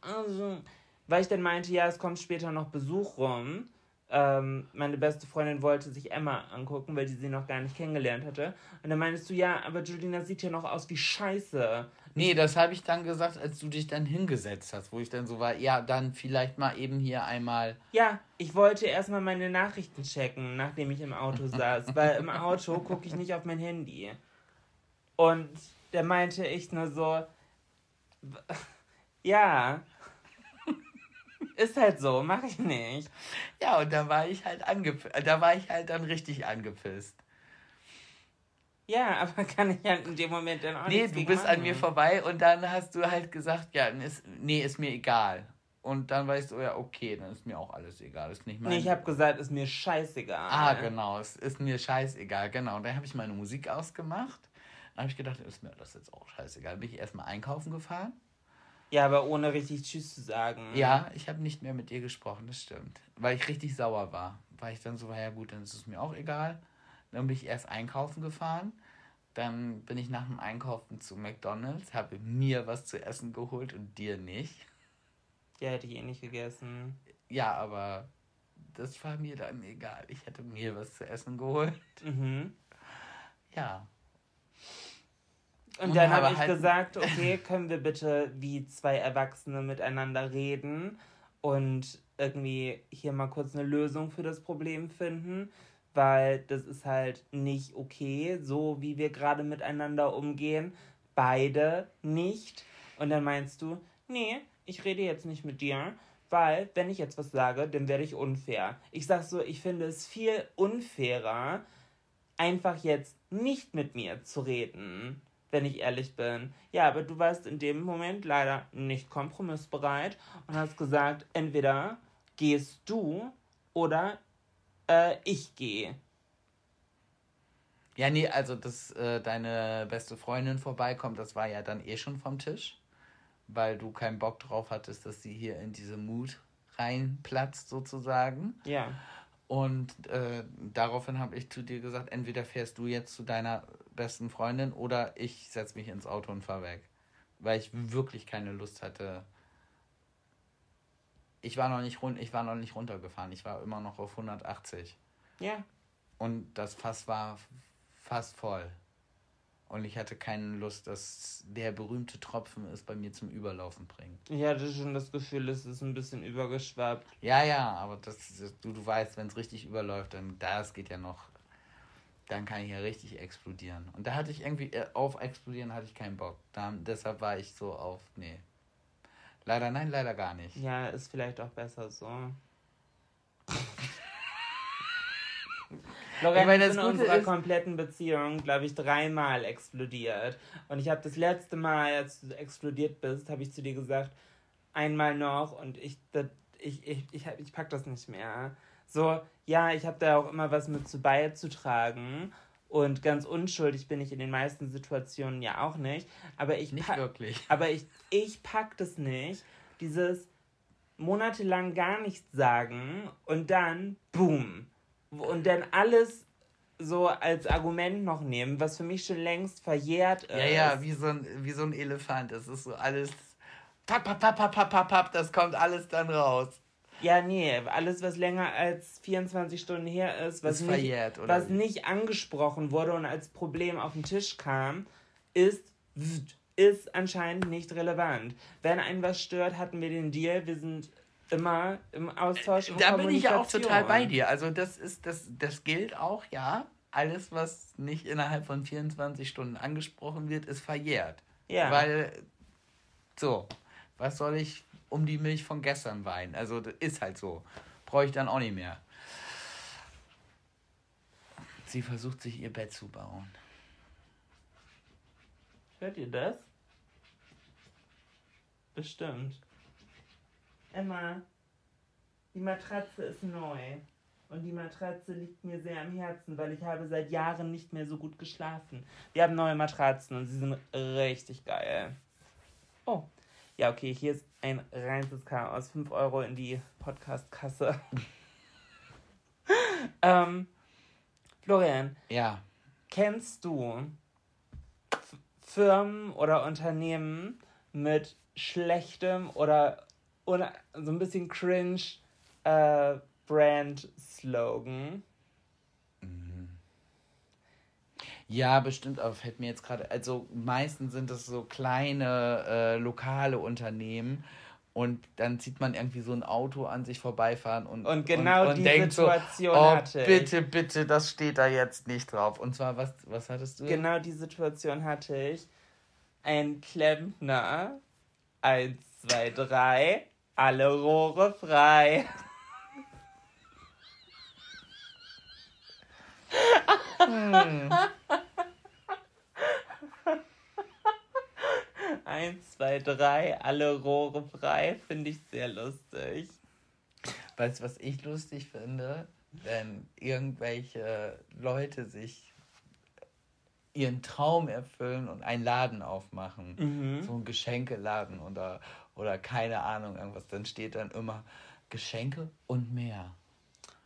[0.01, 0.59] also,
[1.07, 3.69] weil ich dann meinte, ja, es kommt später noch Besuch rum.
[4.09, 8.25] Ähm, meine beste Freundin wollte sich Emma angucken, weil die sie noch gar nicht kennengelernt
[8.25, 8.55] hatte.
[8.83, 11.87] Und dann meinst du, ja, aber Julina sieht ja noch aus wie Scheiße.
[12.17, 15.27] Nee, das habe ich dann gesagt, als du dich dann hingesetzt hast, wo ich dann
[15.27, 17.77] so war, ja, dann vielleicht mal eben hier einmal.
[17.93, 22.79] Ja, ich wollte erstmal meine Nachrichten checken, nachdem ich im Auto saß, weil im Auto
[22.79, 24.11] gucke ich nicht auf mein Handy.
[25.17, 25.51] Und
[25.93, 27.23] da meinte ich nur so,
[29.23, 29.83] ja,
[31.57, 33.11] ist halt so, mache ich nicht.
[33.61, 35.15] Ja, und da war ich halt angepisst.
[35.25, 37.15] Da war ich halt dann richtig angepisst.
[38.87, 41.63] Ja, aber kann ich ja in dem Moment dann auch Nee, du bist an machen.
[41.63, 45.47] mir vorbei und dann hast du halt gesagt, ja, ist, nee, ist mir egal.
[45.83, 48.33] Und dann weißt du, ja, okay, dann ist mir auch alles egal.
[48.33, 48.73] Ist nicht mein.
[48.73, 50.49] Nee, ich habe gesagt, ist mir scheißegal.
[50.51, 52.77] Ah, genau, es ist mir scheißegal, genau.
[52.77, 54.51] Und dann habe ich meine Musik ausgemacht.
[54.95, 56.77] Dann habe ich gedacht, ist mir das jetzt auch scheißegal.
[56.79, 58.13] Bin ich erstmal einkaufen gefahren.
[58.91, 60.73] Ja, aber ohne richtig Tschüss zu sagen.
[60.75, 63.01] Ja, ich habe nicht mehr mit ihr gesprochen, das stimmt.
[63.17, 64.41] Weil ich richtig sauer war.
[64.59, 66.61] Weil ich dann so war, ja gut, dann ist es mir auch egal.
[67.13, 68.73] Dann bin ich erst einkaufen gefahren.
[69.35, 73.97] Dann bin ich nach dem Einkaufen zu McDonalds, habe mir was zu essen geholt und
[73.99, 74.67] dir nicht.
[75.61, 76.99] Ja, hätte ich eh nicht gegessen.
[77.29, 78.09] Ja, aber
[78.75, 80.05] das war mir dann egal.
[80.09, 81.73] Ich hätte mir was zu essen geholt.
[82.03, 82.55] Mhm.
[83.55, 83.87] Ja.
[85.79, 90.33] Und Und dann habe ich halt- gesagt, okay, können wir bitte wie zwei Erwachsene miteinander
[90.33, 90.99] reden
[91.43, 95.53] und irgendwie hier mal kurz eine Lösung für das Problem finden,
[95.97, 100.73] weil das ist halt nicht okay, so wie wir gerade miteinander umgehen.
[101.15, 102.65] Beide nicht.
[102.99, 105.95] Und dann meinst du, nee, ich rede jetzt nicht mit dir,
[106.29, 108.79] weil wenn ich jetzt was sage, dann werde ich unfair.
[108.91, 111.65] Ich sag so, ich finde es viel unfairer,
[112.37, 116.53] einfach jetzt nicht mit mir zu reden, wenn ich ehrlich bin.
[116.73, 121.99] Ja, aber du warst in dem Moment leider nicht kompromissbereit und hast gesagt, entweder
[122.37, 123.33] gehst du
[123.73, 124.19] oder
[124.89, 125.95] äh, ich gehe.
[127.97, 132.19] Ja, nee, also dass äh, deine beste Freundin vorbeikommt, das war ja dann eh schon
[132.19, 132.81] vom Tisch.
[133.49, 136.41] Weil du keinen Bock drauf hattest, dass sie hier in diese Mut
[136.79, 138.55] reinplatzt, sozusagen.
[138.65, 138.93] Ja.
[139.47, 140.45] Und äh,
[140.75, 143.63] daraufhin habe ich zu dir gesagt, entweder fährst du jetzt zu deiner
[143.95, 146.89] besten Freundin oder ich setze mich ins Auto und fahre weg.
[147.39, 149.25] Weil ich wirklich keine Lust hatte.
[151.47, 153.31] Ich war noch nicht run ich war noch nicht runtergefahren.
[153.31, 154.97] Ich war immer noch auf 180.
[155.39, 155.63] Ja.
[156.19, 157.39] Und das Fass war
[157.95, 158.69] fast voll.
[159.69, 164.19] Und ich hatte keine Lust, dass der berühmte Tropfen es bei mir zum Überlaufen bringt.
[164.29, 167.07] Ich hatte schon das Gefühl, es ist ein bisschen übergeschwappt.
[167.21, 170.89] Ja, ja, aber das, das du, du weißt, wenn es richtig überläuft, dann das geht
[170.89, 171.19] ja noch.
[172.29, 173.89] Dann kann ich ja richtig explodieren.
[173.97, 176.39] Und da hatte ich irgendwie, äh, auf explodieren hatte ich keinen Bock.
[176.53, 178.39] Da, deshalb war ich so auf, nee.
[179.47, 180.57] Leider nein, leider gar nicht.
[180.57, 182.09] Ja, ist vielleicht auch besser so.
[186.23, 190.39] Ich meine, ist in unserer ist- kompletten Beziehung, glaube ich, dreimal explodiert.
[190.69, 194.11] Und ich habe das letzte Mal, als du explodiert bist, habe ich zu dir gesagt,
[194.73, 196.27] einmal noch und ich, das,
[196.59, 198.57] ich, ich, ich, ich pack das nicht mehr.
[198.87, 202.33] So, ja, ich habe da auch immer was mit zu beizutragen.
[202.69, 206.09] Und ganz unschuldig bin ich in den meisten Situationen ja auch nicht.
[206.37, 207.45] Aber ich Nicht pack- wirklich.
[207.49, 209.45] Aber ich, ich pack das nicht.
[209.81, 210.29] Dieses
[210.97, 214.67] monatelang gar nichts sagen und dann boom.
[215.11, 216.27] Und dann alles
[216.79, 220.37] so als Argument noch nehmen, was für mich schon längst verjährt ist.
[220.37, 222.33] Ja, ja, wie so ein, wie so ein Elefant.
[222.33, 223.11] Das ist so alles.
[223.87, 226.61] Papp, papp, papp, papp, papp, papp, das kommt alles dann raus.
[227.03, 231.29] Ja, nee, alles, was länger als 24 Stunden her ist, was, Ist nicht, verjährt, oder
[231.29, 234.87] was nicht angesprochen wurde und als Problem auf den Tisch kam,
[235.35, 235.63] ist,
[236.57, 238.35] ist anscheinend nicht relevant.
[238.63, 240.91] Wenn einen was stört, hatten wir den Deal, wir sind
[241.31, 242.71] immer im Austausch.
[242.71, 244.29] und Da bin ich ja auch total bei dir.
[244.29, 246.67] Also das ist, das, das gilt auch, ja.
[246.91, 251.23] Alles, was nicht innerhalb von 24 Stunden angesprochen wird, ist verjährt.
[251.49, 251.71] Ja.
[251.71, 252.11] Weil,
[253.21, 253.47] so,
[253.99, 256.35] was soll ich um die Milch von gestern weinen?
[256.35, 257.43] Also das ist halt so.
[257.85, 258.81] Brauche ich dann auch nicht mehr.
[261.67, 263.29] Sie versucht sich ihr Bett zu bauen.
[265.81, 266.37] Hört ihr das?
[268.75, 269.35] Bestimmt.
[270.73, 271.21] Emma,
[272.35, 273.59] die Matratze ist neu.
[274.29, 277.87] Und die Matratze liegt mir sehr am Herzen, weil ich habe seit Jahren nicht mehr
[277.87, 278.85] so gut geschlafen.
[279.13, 281.95] Wir haben neue Matratzen und sie sind richtig geil.
[282.87, 283.05] Oh.
[283.57, 285.71] Ja, okay, hier ist ein reines Chaos.
[285.71, 287.81] 5 Euro in die Podcast-Kasse.
[290.03, 290.47] ähm,
[291.43, 292.41] Florian, Ja.
[292.89, 293.83] Kennst du
[295.43, 297.41] Firmen oder Unternehmen
[297.73, 299.85] mit schlechtem oder,
[300.25, 301.83] oder so ein bisschen cringe
[302.45, 305.03] äh, Brand-Slogan?
[308.29, 313.39] Ja, bestimmt, aber fällt mir jetzt gerade, also meistens sind das so kleine äh, lokale
[313.39, 314.25] Unternehmen
[314.73, 318.65] und dann sieht man irgendwie so ein Auto an sich vorbeifahren und, Und genau die
[318.65, 320.07] Situation so, oh, hatte ich.
[320.07, 322.39] bitte, bitte, das steht da jetzt nicht drauf.
[322.39, 323.65] Und zwar, was, was hattest du?
[323.65, 325.49] Genau die Situation hatte ich.
[326.23, 327.79] Ein Klempner,
[328.43, 332.05] eins, zwei, drei, alle Rohre frei.
[342.17, 346.31] Eins, zwei, drei, alle Rohre frei, finde ich sehr lustig.
[347.37, 349.07] Weißt du, was ich lustig finde?
[349.33, 352.33] Wenn irgendwelche Leute sich
[353.75, 356.57] ihren Traum erfüllen und einen Laden aufmachen.
[356.59, 357.03] Mhm.
[357.03, 358.61] So ein Geschenkeladen oder,
[358.95, 360.27] oder keine Ahnung, irgendwas.
[360.29, 361.23] Dann steht dann immer
[361.69, 363.15] Geschenke und mehr.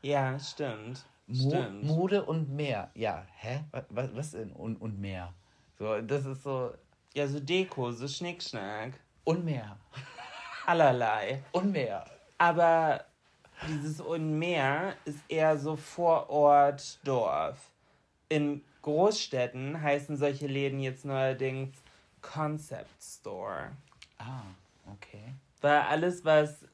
[0.02, 1.04] Ja, stimmt.
[1.26, 1.82] Mo stimmt.
[1.82, 2.92] Mode und mehr.
[2.94, 3.64] Ja, hä?
[3.72, 4.52] Was, was, was denn?
[4.52, 5.34] Und, und mehr.
[5.80, 6.72] So, das ist so.
[7.14, 8.92] Ja, so Deko, so Schnickschnack.
[9.25, 9.77] Und mehr.
[10.66, 11.42] Allerlei.
[11.53, 12.05] Und mehr.
[12.38, 13.05] Aber
[13.68, 17.70] dieses und mehr ist eher so Vorort, Dorf.
[18.29, 21.77] In Großstädten heißen solche Läden jetzt neuerdings
[22.23, 23.73] Concept Store.
[24.18, 24.42] Ah,
[24.92, 25.35] okay.
[25.61, 26.64] Weil alles, was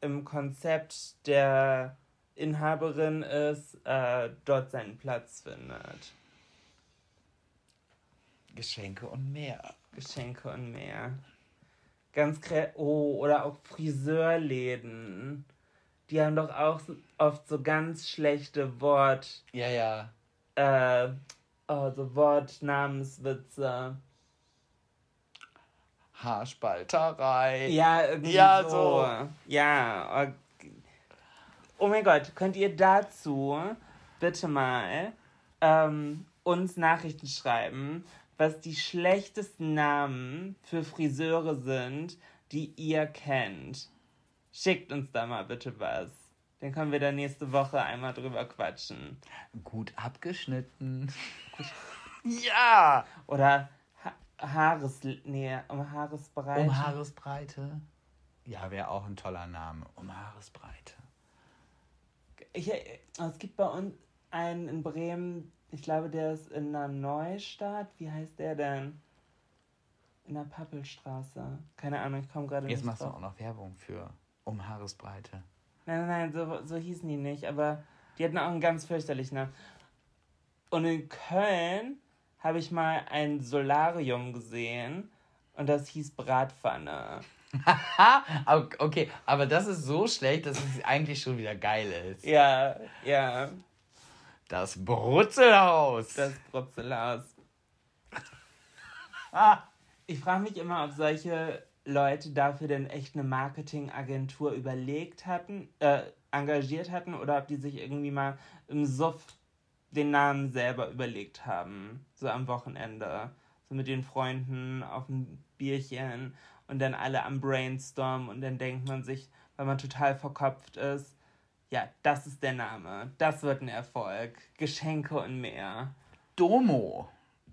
[0.00, 1.96] im Konzept der
[2.34, 6.12] Inhaberin ist, äh, dort seinen Platz findet.
[8.54, 9.74] Geschenke und mehr.
[9.92, 11.12] Geschenke und mehr.
[12.12, 15.44] Ganz krä Oh, oder auch Friseurläden.
[16.10, 16.80] Die haben doch auch
[17.18, 20.10] oft so ganz schlechte Wort, Ja, ja.
[20.56, 21.12] äh,
[21.68, 23.96] oh, so Wortnamenswitze.
[26.14, 27.68] Haarspalterei.
[27.68, 28.68] Ja, irgendwie Ja, so.
[28.70, 29.28] so.
[29.46, 30.32] Ja.
[31.78, 33.58] Oh mein Gott, könnt ihr dazu
[34.20, 35.12] bitte mal
[35.60, 38.04] ähm, uns Nachrichten schreiben,
[38.38, 42.18] was die schlechtesten Namen für Friseure sind,
[42.50, 43.88] die ihr kennt?
[44.52, 46.10] Schickt uns da mal bitte was.
[46.60, 49.18] Dann können wir da nächste Woche einmal drüber quatschen.
[49.64, 51.12] Gut abgeschnitten.
[52.24, 53.04] ja!
[53.26, 53.68] Oder
[54.04, 55.00] ha Haares...
[55.24, 56.60] Nee, um Haaresbreite.
[56.60, 57.80] Um Haaresbreite.
[58.44, 59.86] Ja, wäre auch ein toller Name.
[59.96, 60.94] Um Haaresbreite.
[62.52, 63.94] Ich, es gibt bei uns
[64.30, 67.88] einen in Bremen, ich glaube, der ist in einer Neustadt.
[67.98, 69.00] Wie heißt der denn?
[70.26, 71.58] In der Pappelstraße.
[71.76, 73.16] Keine Ahnung, ich komme gerade Jetzt nicht machst du drauf.
[73.16, 74.08] auch noch Werbung für
[74.44, 75.42] Um Haaresbreite.
[75.86, 77.82] Nein, nein, nein, so, so hießen die nicht, aber
[78.18, 79.52] die hatten auch einen ganz fürchterlichen Namen.
[80.70, 81.96] Und in Köln
[82.38, 85.10] habe ich mal ein Solarium gesehen
[85.54, 87.20] und das hieß Bratpfanne.
[88.78, 92.24] Okay, aber das ist so schlecht, dass es eigentlich schon wieder geil ist.
[92.24, 93.50] Ja, ja,
[94.52, 96.12] Das Brutzelhaus.
[96.12, 97.22] das Brutzelhaus.
[99.32, 99.62] ah.
[100.06, 106.02] Ich frage mich immer, ob solche Leute dafür denn echt eine Marketingagentur überlegt hatten, äh,
[106.32, 108.36] engagiert hatten oder ob die sich irgendwie mal
[108.68, 109.24] im Suff
[109.90, 113.30] den Namen selber überlegt haben, so am Wochenende.
[113.70, 116.34] So mit den Freunden auf dem Bierchen
[116.66, 121.16] und dann alle am Brainstorm und dann denkt man sich, weil man total verkopft ist,
[121.72, 125.94] ja, das ist der Name, das wird ein Erfolg, Geschenke und mehr.
[126.36, 127.08] Domo,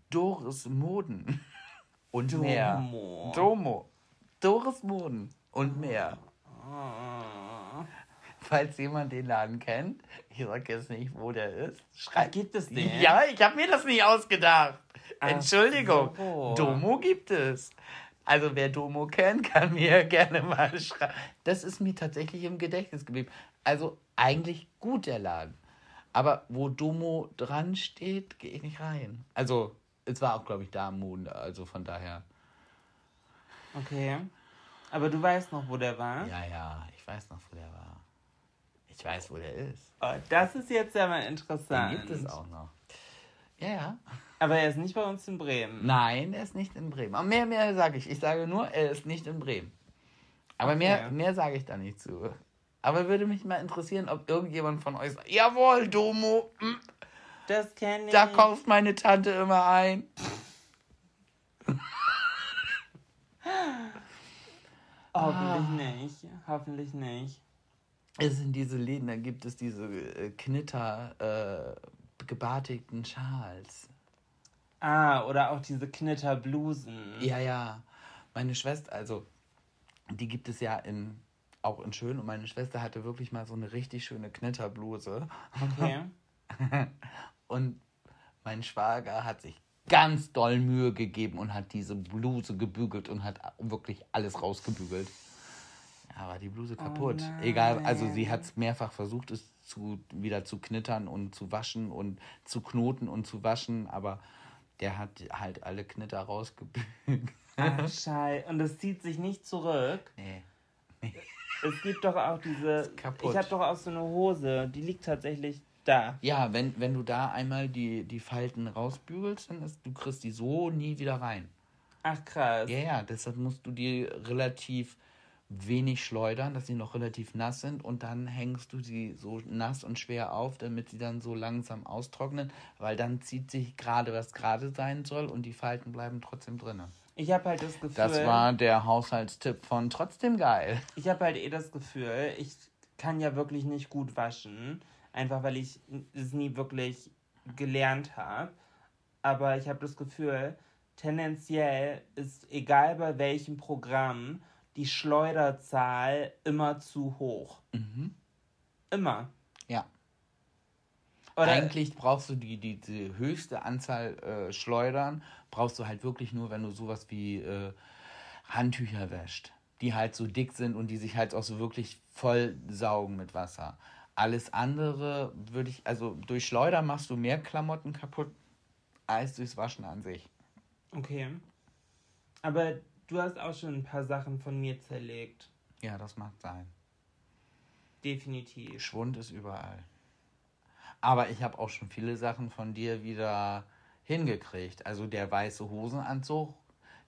[0.10, 1.40] Doris Moden
[2.12, 2.44] und Domo.
[2.44, 3.32] mehr.
[3.34, 3.90] Domo,
[4.42, 6.18] Doris Moden und mehr.
[6.46, 7.86] Oh.
[8.42, 12.34] Falls jemand den Laden kennt, ich sag jetzt nicht, wo der ist, schreibt.
[12.34, 13.00] Gibt es den?
[13.00, 14.80] Ja, ich habe mir das nicht ausgedacht.
[15.22, 16.14] Ach Entschuldigung.
[16.18, 16.56] so.
[16.58, 17.70] Domo gibt es.
[18.26, 21.14] Also wer Domo kennt, kann mir gerne mal schreiben.
[21.46, 23.32] Das ist mir tatsächlich im Gedächtnis geblieben.
[23.64, 25.56] Also eigentlich gut der Laden.
[26.14, 29.24] Aber wo Domo dran steht, gehe ich nicht rein.
[29.34, 31.30] Also es war auch, glaube ich, da am Mond.
[31.30, 32.24] Also von daher.
[33.76, 34.18] Okay.
[34.92, 36.28] Aber du weißt noch, wo der war?
[36.28, 37.98] Ja, ja, ich weiß noch, wo der war.
[38.88, 39.94] Ich weiß, wo der ist.
[40.02, 41.92] Oh, das ist jetzt ja mal Den interessant.
[41.92, 42.70] gibt es auch noch.
[43.60, 43.98] Ja, ja.
[44.40, 45.86] Aber er ist nicht bei uns in Bremen.
[45.86, 47.14] Nein, er ist nicht in Bremen.
[47.14, 48.10] Aber mehr, mehr sage ich.
[48.10, 49.72] Ich sage nur, er ist nicht in Bremen.
[50.58, 51.12] Aber mehr, Okay.
[51.14, 52.34] mehr sage ich da nicht zu.
[52.82, 56.74] Aber würde mich mal interessieren, ob irgendjemand von euch sagt, jawohl, Domo, mm,
[57.48, 58.12] Das kenne ich.
[58.12, 60.04] da kauft meine Tante immer ein.
[65.14, 65.94] Hoffentlich Ah.
[66.02, 66.16] nicht.
[66.48, 67.42] Hoffentlich nicht.
[68.20, 73.88] Es sind diese Läden, da gibt es diese äh, Knitter, äh, gebartigten Schals.
[74.82, 77.16] Ah, oder auch diese Knitterblusen.
[77.20, 77.82] Ja, ja.
[78.34, 79.26] Meine Schwester, also,
[80.12, 81.20] die gibt es ja in,
[81.62, 82.20] auch in schön.
[82.20, 85.28] Und meine Schwester hatte wirklich mal so eine richtig schöne Knitterbluse.
[85.62, 86.02] Okay.
[87.48, 87.80] Und
[88.44, 93.42] mein Schwager hat sich ganz doll Mühe gegeben und hat diese Bluse gebügelt und hat
[93.58, 95.10] wirklich alles rausgebügelt.
[96.16, 97.24] Ja, war die Bluse kaputt.
[97.42, 101.92] Egal, also sie hat es mehrfach versucht, es zu, wieder zu knittern und zu waschen
[101.92, 104.20] und zu knoten und zu waschen, aber
[104.80, 106.86] der hat halt alle Knitter rausgebügelt.
[107.58, 108.46] Ach, schei.
[108.48, 110.12] Und es zieht sich nicht zurück.
[110.16, 110.44] Nee.
[111.64, 112.92] Es gibt doch auch diese.
[113.22, 116.18] Ich habe doch auch so eine Hose, die liegt tatsächlich da.
[116.22, 120.32] Ja, wenn, wenn du da einmal die, die Falten rausbügelst, dann ist, du kriegst die
[120.32, 121.50] so nie wieder rein.
[122.04, 122.70] Ach krass.
[122.70, 124.96] Ja, ja, deshalb musst du die relativ
[125.50, 129.84] wenig schleudern, dass sie noch relativ nass sind und dann hängst du sie so nass
[129.84, 134.32] und schwer auf, damit sie dann so langsam austrocknen, weil dann zieht sich gerade, was
[134.32, 136.84] gerade sein soll und die Falten bleiben trotzdem drin.
[137.20, 137.96] Ich habe halt das Gefühl.
[137.96, 140.82] Das war der Haushaltstipp von Trotzdem geil.
[140.96, 142.56] Ich habe halt eh das Gefühl, ich
[142.98, 144.82] kann ja wirklich nicht gut waschen.
[145.12, 145.82] Einfach weil ich
[146.14, 147.12] es nie wirklich
[147.58, 148.54] gelernt habe.
[149.22, 150.56] Aber ich habe das Gefühl,
[150.96, 154.42] tendenziell ist, egal bei welchem Programm,
[154.78, 157.62] die Schleuderzahl immer zu hoch.
[158.92, 159.30] Immer.
[159.68, 159.86] Ja.
[161.40, 166.34] Oder Eigentlich brauchst du die, die, die höchste Anzahl äh, Schleudern, brauchst du halt wirklich
[166.34, 167.72] nur, wenn du sowas wie äh,
[168.44, 172.58] Handtücher wäscht, die halt so dick sind und die sich halt auch so wirklich voll
[172.68, 173.78] saugen mit Wasser.
[174.16, 178.36] Alles andere würde ich, also durch Schleuder machst du mehr Klamotten kaputt
[179.08, 180.28] als durchs Waschen an sich.
[180.92, 181.30] Okay.
[182.42, 182.74] Aber
[183.08, 185.48] du hast auch schon ein paar Sachen von mir zerlegt.
[185.82, 186.68] Ja, das mag sein.
[188.04, 188.82] Definitiv.
[188.82, 189.86] Schwund ist überall.
[191.02, 193.64] Aber ich habe auch schon viele Sachen von dir wieder
[194.04, 194.86] hingekriegt.
[194.86, 196.54] Also der weiße Hosenanzug,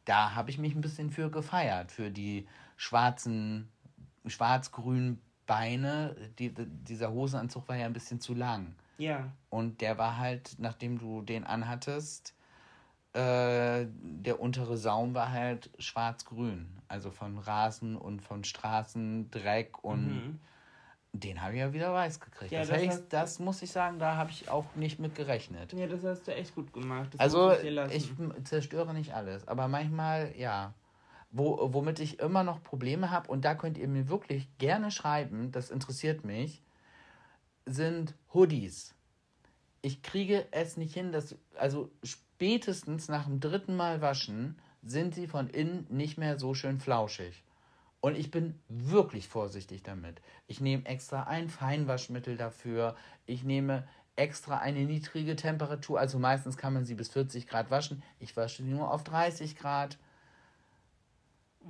[0.05, 1.91] da habe ich mich ein bisschen für gefeiert.
[1.91, 3.69] Für die schwarzen,
[4.25, 6.15] schwarz-grünen Beine.
[6.39, 8.75] Die, dieser Hosenanzug war ja ein bisschen zu lang.
[8.97, 9.31] Ja.
[9.49, 12.35] Und der war halt, nachdem du den anhattest,
[13.13, 16.67] äh, der untere Saum war halt schwarz-grün.
[16.87, 20.39] Also von Rasen und von Straßen, Dreck und
[21.13, 22.51] den habe ich ja wieder weiß gekriegt.
[22.51, 25.15] Ja, das, das ich, hast- das muss ich sagen, da habe ich auch nicht mit
[25.15, 25.73] gerechnet.
[25.73, 27.13] Ja, das hast du echt gut gemacht.
[27.13, 27.51] Das Also
[27.89, 30.73] ich ich zerstöre nicht alles, aber manchmal ja.
[31.33, 35.53] Wo, womit ich immer noch Probleme habe, und da könnt ihr mir wirklich gerne schreiben,
[35.53, 36.61] das interessiert mich,
[37.65, 38.93] sind Hoodies.
[39.81, 45.27] Ich kriege es nicht hin, dass, also spätestens nach dem dritten Mal waschen, sind sie
[45.27, 47.43] von innen nicht mehr so schön flauschig.
[48.01, 50.21] Und ich bin wirklich vorsichtig damit.
[50.47, 52.95] Ich nehme extra ein Feinwaschmittel dafür.
[53.27, 55.99] Ich nehme extra eine niedrige Temperatur.
[55.99, 58.01] Also meistens kann man sie bis 40 Grad waschen.
[58.19, 59.99] Ich wasche sie nur auf 30 Grad.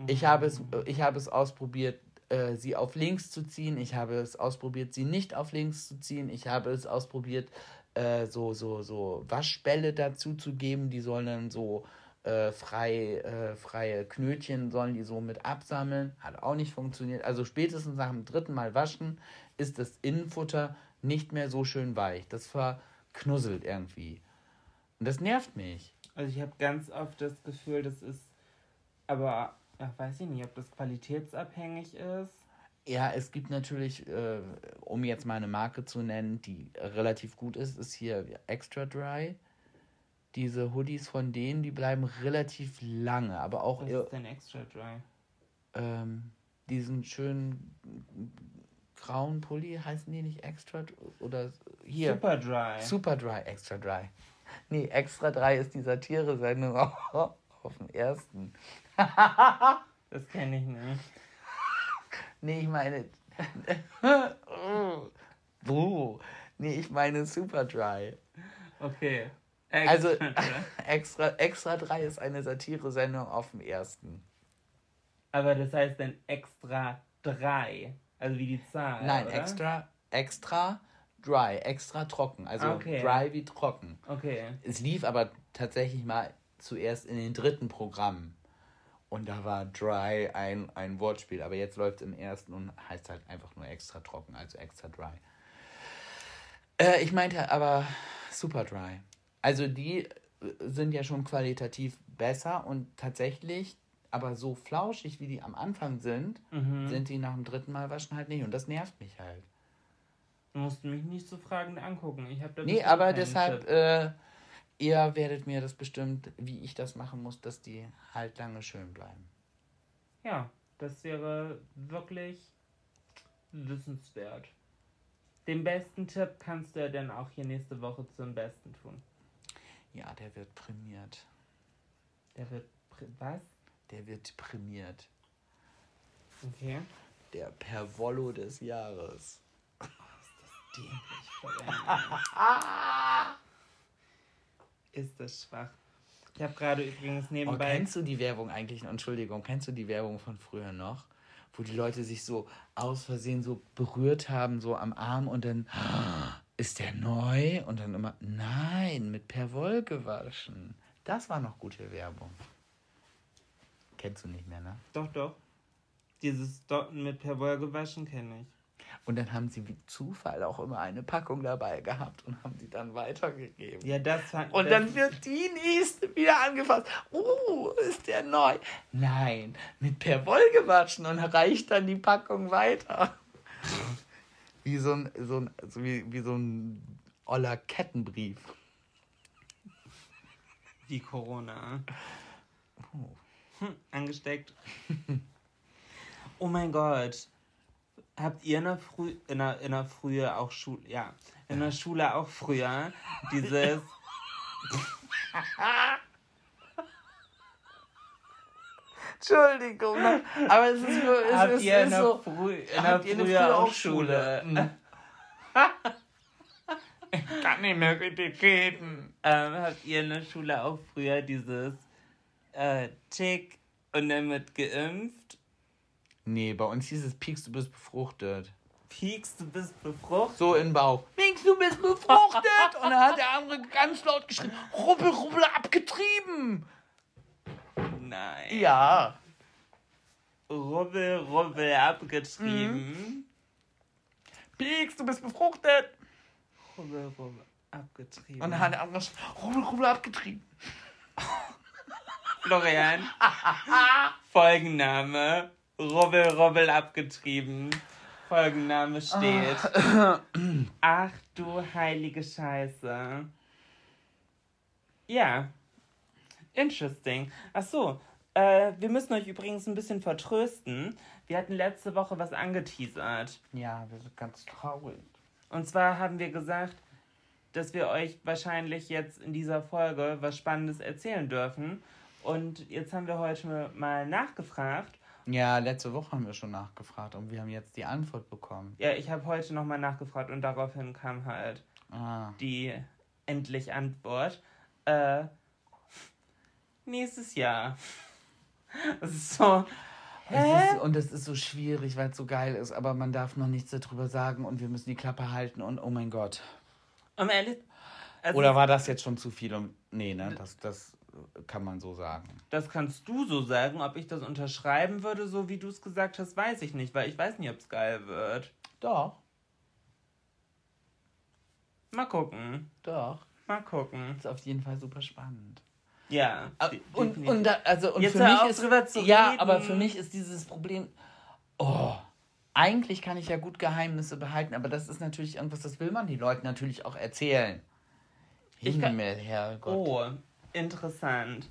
[0.07, 3.77] Ich habe es, ich habe es ausprobiert, äh, sie auf links zu ziehen.
[3.77, 6.29] Ich habe es ausprobiert, sie nicht auf links zu ziehen.
[6.29, 7.49] Ich habe es ausprobiert,
[7.93, 10.89] äh, so, so, so Waschbälle dazu zu geben.
[10.89, 11.85] Die sollen dann so
[12.23, 16.13] äh, frei, äh, freie Knötchen sollen die so mit absammeln.
[16.19, 17.23] Hat auch nicht funktioniert.
[17.23, 19.19] Also spätestens nach dem dritten Mal waschen
[19.57, 22.27] ist das Innenfutter nicht mehr so schön weich.
[22.27, 22.51] Das
[23.13, 24.21] knusselt irgendwie.
[24.99, 25.95] Und das nervt mich.
[26.13, 28.21] Also ich habe ganz oft das Gefühl, das ist,
[29.07, 32.35] aber ja, weiß ich nicht, ob das qualitätsabhängig ist.
[32.87, 34.41] Ja, es gibt natürlich, äh,
[34.81, 39.35] um jetzt mal eine Marke zu nennen, die relativ gut ist, ist hier Extra Dry.
[40.35, 45.01] Diese Hoodies von denen, die bleiben relativ lange, aber auch Was ist denn extra dry?
[45.73, 46.31] ähm,
[46.69, 47.75] diesen schönen
[48.95, 50.83] grauen Pulli, heißen die nicht Extra
[51.19, 51.51] oder
[51.83, 52.13] hier?
[52.13, 52.81] Super dry.
[52.81, 54.09] Super Dry, Extra Dry.
[54.69, 57.13] Nee, Extra Dry ist die Satire-Sendung auf,
[57.63, 58.53] auf dem ersten.
[60.13, 60.99] Das kenne ich nicht.
[62.41, 63.05] Nee, ich meine.
[65.61, 66.19] Buh.
[66.57, 68.17] Nee, ich meine Super Dry.
[68.81, 69.31] Okay.
[69.71, 70.09] Also,
[70.85, 74.23] Extra extra, extra 3 ist eine Satire-Sendung auf dem ersten.
[75.31, 77.95] Aber das heißt dann extra drei.
[78.19, 79.05] Also wie die Zahl.
[79.05, 79.35] Nein, oder?
[79.35, 80.81] extra, extra
[81.21, 82.47] dry, extra trocken.
[82.47, 83.01] Also Okay.
[83.01, 83.97] dry wie trocken.
[84.07, 84.53] Okay.
[84.63, 88.35] Es lief aber tatsächlich mal zuerst in den dritten Programmen.
[89.09, 91.41] Und da war dry ein, ein Wortspiel.
[91.41, 94.87] Aber jetzt läuft es im ersten und heißt halt einfach nur extra trocken, also extra
[94.89, 95.11] dry.
[96.77, 97.85] Äh, ich meinte aber
[98.31, 99.01] super dry.
[99.41, 100.09] Also die äh,
[100.59, 103.77] sind ja schon qualitativ besser und tatsächlich,
[104.11, 106.41] aber so flauschig wie die am Anfang sind,
[106.89, 108.43] sind die nach dem dritten Mal waschen halt nicht.
[108.43, 109.43] Und das nervt mich halt.
[110.53, 112.27] Du musst mich nicht so fragend angucken.
[112.29, 114.11] Ich habe da Nee, aber deshalb, äh,
[114.79, 118.93] ihr werdet mir das bestimmt, wie ich das machen muss, dass die halt lange schön
[118.93, 119.29] bleiben.
[120.23, 122.37] Ja, das wäre wirklich
[123.53, 124.47] wissenswert.
[125.47, 129.01] Den besten Tipp kannst du ja dann auch hier nächste Woche zum Besten tun.
[129.93, 131.25] Ja, der wird prämiert.
[132.37, 132.65] Der wird.
[133.19, 133.41] Was?
[133.89, 135.07] Der wird prämiert.
[136.43, 136.81] Okay.
[137.33, 139.41] Der Pervollo des Jahres.
[140.75, 141.53] Dämlich voll
[144.93, 145.69] Ist das schwach.
[146.35, 147.75] Ich habe gerade übrigens Oh, nebenbei.
[147.77, 148.83] kennst du die Werbung eigentlich?
[148.83, 151.05] Entschuldigung, kennst du die Werbung von früher noch?
[151.53, 155.67] Wo die Leute sich so aus Versehen so berührt haben, so am Arm und dann
[155.71, 160.75] "Ah, ist der neu und dann immer nein, mit Perwoll gewaschen.
[161.03, 162.29] Das war noch gute Werbung.
[163.97, 164.77] Kennst du nicht mehr, ne?
[164.93, 165.35] Doch, doch.
[166.21, 168.47] Dieses Dotten mit Perwoll gewaschen kenne ich.
[169.05, 172.69] Und dann haben sie wie Zufall auch immer eine Packung dabei gehabt und haben sie
[172.69, 173.83] dann weitergegeben.
[173.83, 176.85] Ja, das fand Und dann wird die nächste wieder angefasst.
[177.11, 178.55] Uh, ist der neu?
[178.91, 183.17] Nein, mit Perwoll gewaschen und reicht dann die Packung weiter.
[184.63, 188.37] Wie so ein, so ein, so wie, wie so ein oller Kettenbrief.
[190.87, 191.83] Wie Corona.
[193.59, 194.53] Hm, angesteckt.
[196.39, 197.27] oh mein Gott.
[198.17, 201.13] Habt ihr in der, Früh, in der, in der Frühe auch Schule, ja,
[201.47, 202.91] in der Schule auch früher
[203.31, 203.81] dieses,
[209.21, 210.23] Entschuldigung, ne?
[210.49, 212.21] aber es ist, es habt ist, ihr in ist der, so.
[212.23, 214.41] Früh, in habt ihr eine Frühe Früh- auch auch Schule?
[214.43, 214.69] Schule?
[217.43, 219.13] Kann nicht mehr richtig reden.
[219.23, 221.73] Ähm, habt ihr in der Schule auch früher dieses
[222.53, 223.59] äh, Tick
[223.93, 225.37] und dann mit geimpft?
[226.25, 228.51] Nee, bei uns hieß es Pieks, du bist befruchtet.
[228.89, 230.37] Piekst, du bist befruchtet?
[230.37, 231.03] So in den Bauch.
[231.15, 232.43] Pieks, du bist befruchtet!
[232.81, 236.65] Und dann hat der andere ganz laut geschrien, rubbel, rubbel, abgetrieben!
[238.11, 238.59] Nein.
[238.59, 239.17] Ja.
[240.49, 243.25] Rubbel, rubbel, abgetrieben.
[244.57, 245.97] Pieks, du bist befruchtet!
[246.77, 248.41] Rubbel, rubbel, abgetrieben.
[248.41, 250.45] Und dann hat der andere geschrien, rubbel, rubbel, abgetrieben.
[252.41, 253.09] Florian.
[254.33, 255.51] Folgenname.
[255.79, 257.69] Rubbel, rubbel, abgetrieben.
[258.27, 259.57] Folgenname steht.
[260.81, 263.25] Ach du heilige Scheiße.
[265.07, 265.47] Ja.
[266.53, 267.31] Interesting.
[267.53, 267.99] Ach so.
[268.33, 270.95] Äh, wir müssen euch übrigens ein bisschen vertrösten.
[271.27, 273.41] Wir hatten letzte Woche was angeteasert.
[273.51, 274.97] Ja, wir sind ganz traurig.
[275.49, 276.75] Und zwar haben wir gesagt,
[277.51, 281.83] dass wir euch wahrscheinlich jetzt in dieser Folge was Spannendes erzählen dürfen.
[282.23, 284.97] Und jetzt haben wir heute mal nachgefragt.
[285.25, 288.75] Ja, letzte Woche haben wir schon nachgefragt und wir haben jetzt die Antwort bekommen.
[288.79, 292.33] Ja, ich habe heute nochmal nachgefragt und daraufhin kam halt Ah.
[292.39, 292.73] die
[293.25, 294.41] endlich Antwort.
[294.85, 295.25] Äh,
[296.85, 297.77] nächstes Jahr.
[299.01, 299.65] Das ist so.
[300.29, 303.35] Es ist, und es ist so schwierig, weil es so geil ist, aber man darf
[303.35, 306.41] noch nichts darüber sagen und wir müssen die Klappe halten und oh mein Gott.
[307.17, 307.57] Um ehrlich.
[308.21, 309.53] Also Oder war das jetzt schon zu viel?
[309.53, 310.33] Und, nee, ne?
[310.37, 310.93] Das, das
[311.47, 312.29] kann man so sagen.
[312.49, 313.81] Das kannst du so sagen.
[313.81, 317.09] Ob ich das unterschreiben würde, so wie du es gesagt hast, weiß ich nicht, weil
[317.09, 318.51] ich weiß nicht, ob es geil wird.
[318.79, 319.17] Doch.
[321.93, 322.71] Mal gucken.
[322.83, 323.25] Doch.
[323.47, 324.15] Mal gucken.
[324.17, 325.61] Ist auf jeden Fall super spannend.
[326.11, 326.51] Ja.
[326.69, 327.29] De- Und, definitiv.
[327.29, 329.39] und, da, also, und Jetzt für mich ist drüber zu ja, reden.
[329.39, 330.87] aber für mich ist dieses Problem.
[331.57, 331.93] Oh,
[332.53, 336.07] eigentlich kann ich ja gut Geheimnisse behalten, aber das ist natürlich irgendwas, das will man
[336.07, 337.61] den Leuten natürlich auch erzählen.
[338.57, 339.73] Himmel, Herrgott.
[339.87, 340.05] Oh,
[340.53, 341.49] interessant.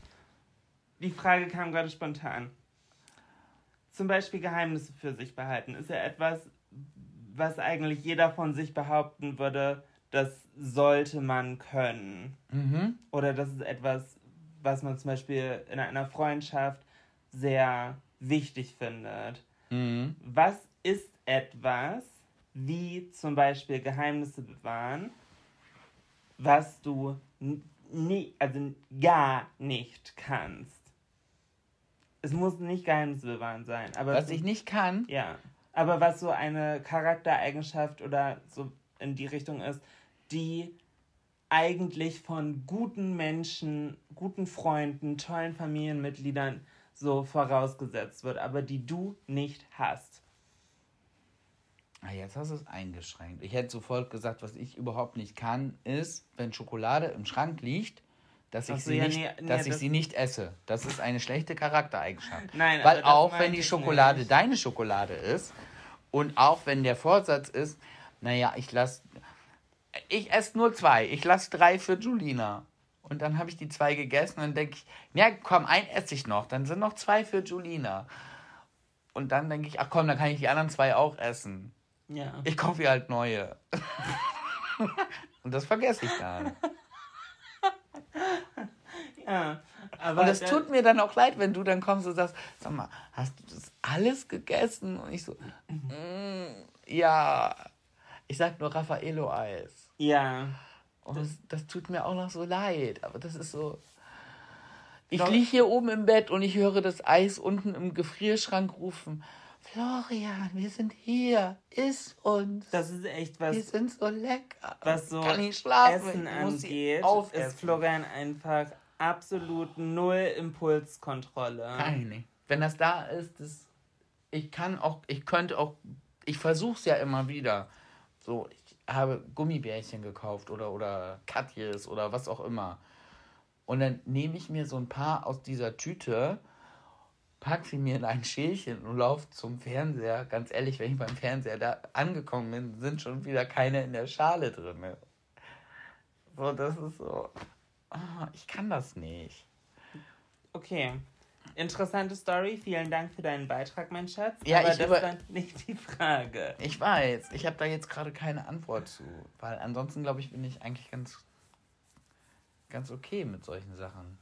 [1.00, 2.50] Die Frage kam gerade spontan.
[3.90, 6.40] Zum Beispiel Geheimnisse für sich behalten ist ja etwas,
[7.34, 12.36] was eigentlich jeder von sich behaupten würde, das sollte man können.
[12.50, 12.98] Mhm.
[13.10, 14.19] Oder das ist etwas,
[14.62, 16.84] was man zum Beispiel in einer Freundschaft
[17.32, 19.42] sehr wichtig findet.
[19.70, 20.16] Mhm.
[20.24, 22.04] Was ist etwas,
[22.54, 25.10] wie zum Beispiel Geheimnisse bewahren,
[26.38, 27.16] was du
[27.90, 30.80] nie, also gar nicht kannst?
[32.22, 35.38] Es muss nicht Geheimnisse bewahren sein, aber Was ich nicht kann, ja,
[35.72, 39.80] aber was so eine Charaktereigenschaft oder so in die Richtung ist,
[40.30, 40.74] die
[41.50, 49.64] eigentlich von guten Menschen, guten Freunden, tollen Familienmitgliedern so vorausgesetzt wird, aber die du nicht
[49.72, 50.22] hast.
[52.02, 53.42] Ah, jetzt hast du es eingeschränkt.
[53.42, 58.02] Ich hätte sofort gesagt, was ich überhaupt nicht kann, ist, wenn Schokolade im Schrank liegt,
[58.50, 60.54] dass ich, sie, ja, nicht, nee, nee, dass ich das- sie nicht esse.
[60.66, 62.48] Das ist eine schlechte Charaktereigenschaft.
[62.54, 64.30] Nein, Weil auch wenn die Schokolade nicht.
[64.30, 65.52] deine Schokolade ist
[66.10, 67.78] und auch wenn der Vorsatz ist,
[68.22, 69.02] naja, ich lasse,
[70.08, 72.66] ich esse nur zwei, ich lasse drei für Julina.
[73.02, 76.14] Und dann habe ich die zwei gegessen und dann denke ich, ja komm, ein esse
[76.14, 78.06] ich noch, dann sind noch zwei für Julina.
[79.12, 81.72] Und dann denke ich, ach komm, dann kann ich die anderen zwei auch essen.
[82.08, 82.40] Ja.
[82.44, 83.56] Ich kaufe ihr halt neue.
[85.42, 86.56] und das vergesse ich dann.
[89.26, 89.60] ja.
[89.98, 92.72] Aber Und es tut mir dann auch leid, wenn du dann kommst und sagst, sag
[92.72, 94.98] mal, hast du das alles gegessen?
[94.98, 95.36] Und ich so,
[95.68, 96.46] mm,
[96.86, 97.54] ja.
[98.30, 99.90] Ich sag nur Raffaello-Eis.
[99.98, 100.50] Ja.
[101.02, 103.02] Und das, das tut mir auch noch so leid.
[103.02, 103.80] Aber das ist so.
[105.08, 109.24] Ich liege hier oben im Bett und ich höre das Eis unten im Gefrierschrank rufen.
[109.58, 111.56] Florian, wir sind hier.
[111.70, 112.70] Iss uns.
[112.70, 114.76] Das ist echt wir was, sind so lecker.
[114.80, 116.08] was so Kann nicht schlafen.
[116.08, 117.48] Essen ich muss angeht, aufessen.
[117.48, 118.66] ist Florian einfach
[118.98, 121.64] absolut null Impulskontrolle.
[121.78, 122.22] Keine.
[122.46, 123.66] Wenn das da ist, das,
[124.30, 125.74] ich kann auch, ich könnte auch,
[126.26, 127.68] ich versuche es ja immer wieder.
[128.20, 132.78] So, ich habe Gummibärchen gekauft oder, oder Katjes oder was auch immer.
[133.64, 136.38] Und dann nehme ich mir so ein paar aus dieser Tüte,
[137.40, 140.26] pack sie mir in ein Schälchen und laufe zum Fernseher.
[140.26, 144.06] Ganz ehrlich, wenn ich beim Fernseher da angekommen bin, sind schon wieder keine in der
[144.06, 144.96] Schale drin.
[146.36, 147.30] So, das ist so.
[147.90, 149.46] ah, ich kann das nicht.
[150.52, 150.92] Okay.
[151.54, 152.56] Interessante Story.
[152.56, 154.40] Vielen Dank für deinen Beitrag, mein Schatz.
[154.46, 156.54] Ja, Aber ich das über- war nicht die Frage.
[156.58, 159.04] Ich weiß, ich habe da jetzt gerade keine Antwort zu,
[159.38, 161.24] weil ansonsten glaube ich, bin ich eigentlich ganz
[162.68, 164.16] ganz okay mit solchen Sachen.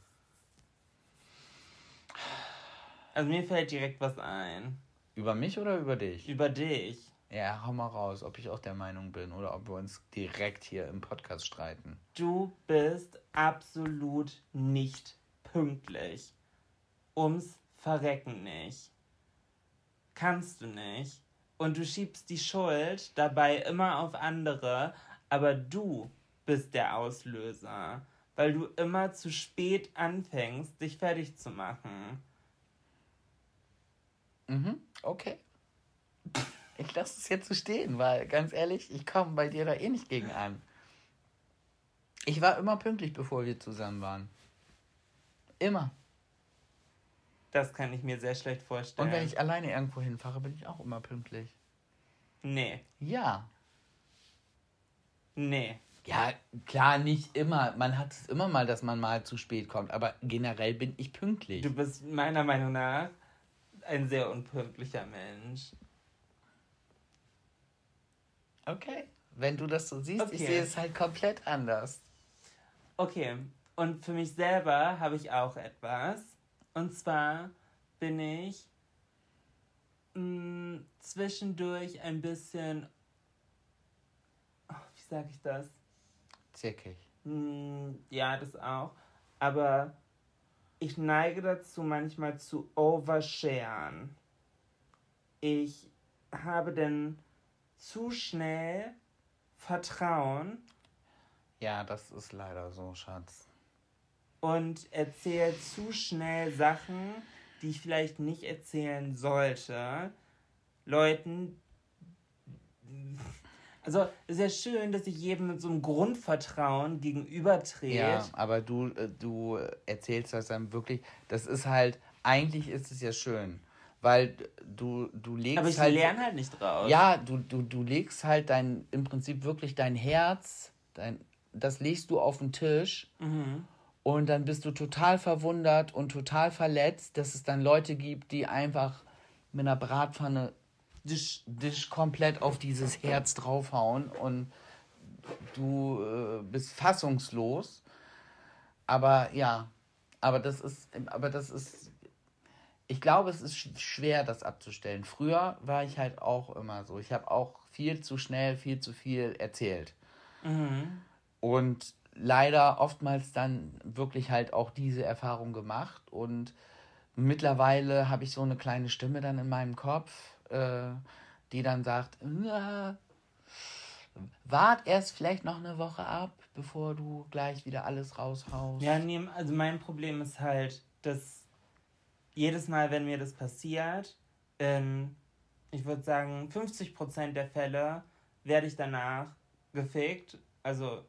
[3.14, 4.78] Also mir fällt direkt was ein.
[5.14, 6.28] Über mich oder über dich?
[6.28, 6.98] Über dich.
[7.30, 10.64] Ja, hau mal raus, ob ich auch der Meinung bin oder ob wir uns direkt
[10.64, 11.98] hier im Podcast streiten.
[12.16, 16.32] Du bist absolut nicht pünktlich.
[17.18, 18.92] Ums Verrecken nicht.
[20.14, 21.20] Kannst du nicht.
[21.56, 24.94] Und du schiebst die Schuld dabei immer auf andere,
[25.28, 26.10] aber du
[26.46, 28.06] bist der Auslöser,
[28.36, 32.22] weil du immer zu spät anfängst, dich fertig zu machen.
[34.46, 35.38] Mhm, okay.
[36.76, 39.88] Ich lasse es jetzt so stehen, weil ganz ehrlich, ich komme bei dir da eh
[39.88, 40.62] nicht gegen an.
[42.24, 44.30] Ich war immer pünktlich, bevor wir zusammen waren.
[45.58, 45.90] Immer.
[47.50, 49.08] Das kann ich mir sehr schlecht vorstellen.
[49.08, 51.56] Und wenn ich alleine irgendwo hinfahre, bin ich auch immer pünktlich.
[52.42, 53.48] Nee, Ja.
[55.34, 55.78] nee.
[56.04, 56.32] Ja,
[56.64, 57.74] klar, nicht immer.
[57.76, 59.90] Man hat es immer mal, dass man mal zu spät kommt.
[59.90, 61.60] Aber generell bin ich pünktlich.
[61.62, 63.10] Du bist meiner Meinung nach
[63.86, 65.72] ein sehr unpünktlicher Mensch.
[68.64, 69.04] Okay.
[69.32, 70.46] Wenn du das so siehst, ich Okay.
[70.46, 72.00] sehe es halt komplett anders.
[72.96, 73.36] Okay,
[73.76, 76.20] und für mich selber habe ich auch etwas.
[76.74, 77.50] Und zwar
[77.98, 78.68] bin ich
[80.14, 82.88] mh, zwischendurch ein bisschen.
[84.70, 85.70] Oh, wie sage ich das?
[86.52, 86.96] Zickig.
[87.24, 88.94] Mh, ja, das auch.
[89.38, 89.96] Aber
[90.80, 94.16] ich neige dazu, manchmal zu oversharen.
[95.40, 95.90] Ich
[96.32, 97.18] habe denn
[97.76, 98.94] zu schnell
[99.56, 100.58] Vertrauen
[101.60, 103.47] Ja, das ist leider so, Schatz.
[104.40, 107.14] Und erzähle zu schnell Sachen,
[107.62, 110.12] die ich vielleicht nicht erzählen sollte.
[110.84, 111.60] Leuten.
[113.82, 117.96] Also ist ja schön, dass sich jedem mit so einem Grundvertrauen gegenübertretet.
[117.96, 123.00] Ja, aber du, äh, du erzählst das dann wirklich, das ist halt, eigentlich ist es
[123.00, 123.60] ja schön,
[124.02, 124.36] weil
[124.76, 125.94] du, du legst Aber ich halt...
[125.94, 126.90] lerne halt nicht draus.
[126.90, 131.20] Ja, du, du, du legst halt dein, im Prinzip wirklich dein Herz, dein,
[131.52, 133.64] das legst du auf den Tisch Mhm.
[134.14, 138.46] Und dann bist du total verwundert und total verletzt, dass es dann Leute gibt, die
[138.46, 139.02] einfach
[139.52, 140.54] mit einer Bratpfanne
[141.04, 144.50] dich, dich komplett auf dieses Herz draufhauen und
[145.52, 147.82] du äh, bist fassungslos.
[148.86, 149.68] Aber ja,
[150.22, 151.90] aber das ist, aber das ist,
[152.86, 155.04] ich glaube, es ist sch- schwer, das abzustellen.
[155.04, 156.98] Früher war ich halt auch immer so.
[156.98, 159.92] Ich habe auch viel zu schnell, viel zu viel erzählt.
[160.42, 161.02] Mhm.
[161.40, 166.02] Und leider oftmals dann wirklich halt auch diese Erfahrung gemacht.
[166.10, 166.54] Und
[167.16, 170.12] mittlerweile habe ich so eine kleine Stimme dann in meinem Kopf,
[170.50, 170.90] äh,
[171.52, 172.96] die dann sagt, "Na,
[174.44, 178.84] wart erst vielleicht noch eine Woche ab, bevor du gleich wieder alles raushaust.
[178.84, 181.44] Ja, nee, also mein Problem ist halt, dass
[182.34, 184.16] jedes Mal, wenn mir das passiert,
[184.58, 185.14] in,
[185.70, 188.02] ich würde sagen, 50% der Fälle
[188.44, 189.26] werde ich danach
[189.72, 191.04] gefickt, also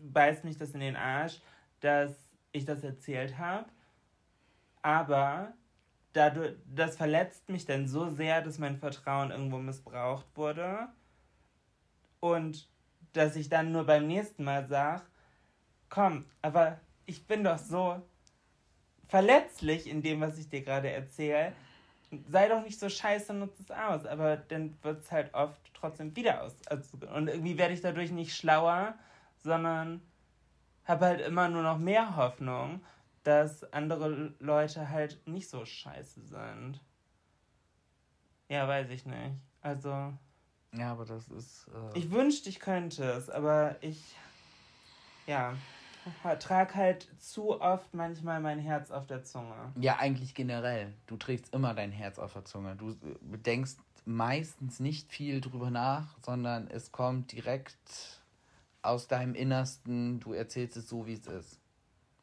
[0.00, 1.40] beißt mich das in den Arsch,
[1.80, 2.12] dass
[2.52, 3.66] ich das erzählt habe.
[4.82, 5.52] Aber
[6.12, 10.88] dadurch, das verletzt mich dann so sehr, dass mein Vertrauen irgendwo missbraucht wurde.
[12.20, 12.68] Und
[13.12, 15.02] dass ich dann nur beim nächsten Mal sage,
[15.88, 18.02] komm, aber ich bin doch so
[19.08, 21.52] verletzlich in dem, was ich dir gerade erzähle.
[22.28, 24.06] Sei doch nicht so scheiße, nutz es aus.
[24.06, 26.54] Aber dann wird es halt oft trotzdem wieder aus.
[26.66, 28.94] Also, und irgendwie werde ich dadurch nicht schlauer,
[29.42, 30.00] sondern
[30.84, 32.82] habe halt immer nur noch mehr Hoffnung,
[33.22, 36.80] dass andere Leute halt nicht so scheiße sind.
[38.48, 39.36] Ja, weiß ich nicht.
[39.60, 40.14] Also,
[40.72, 41.68] Ja, aber das ist.
[41.68, 44.16] Äh, ich wünschte, ich könnte es, aber ich,
[45.26, 45.54] ja,
[46.38, 49.72] trage halt zu oft manchmal mein Herz auf der Zunge.
[49.78, 50.94] ja, eigentlich generell.
[51.06, 52.76] Du trägst immer dein Herz auf der Zunge.
[52.76, 53.76] Du äh, denkst
[54.06, 58.17] meistens nicht viel drüber nach, sondern es kommt direkt
[58.88, 60.20] aus deinem Innersten.
[60.20, 61.60] Du erzählst es so, wie es ist.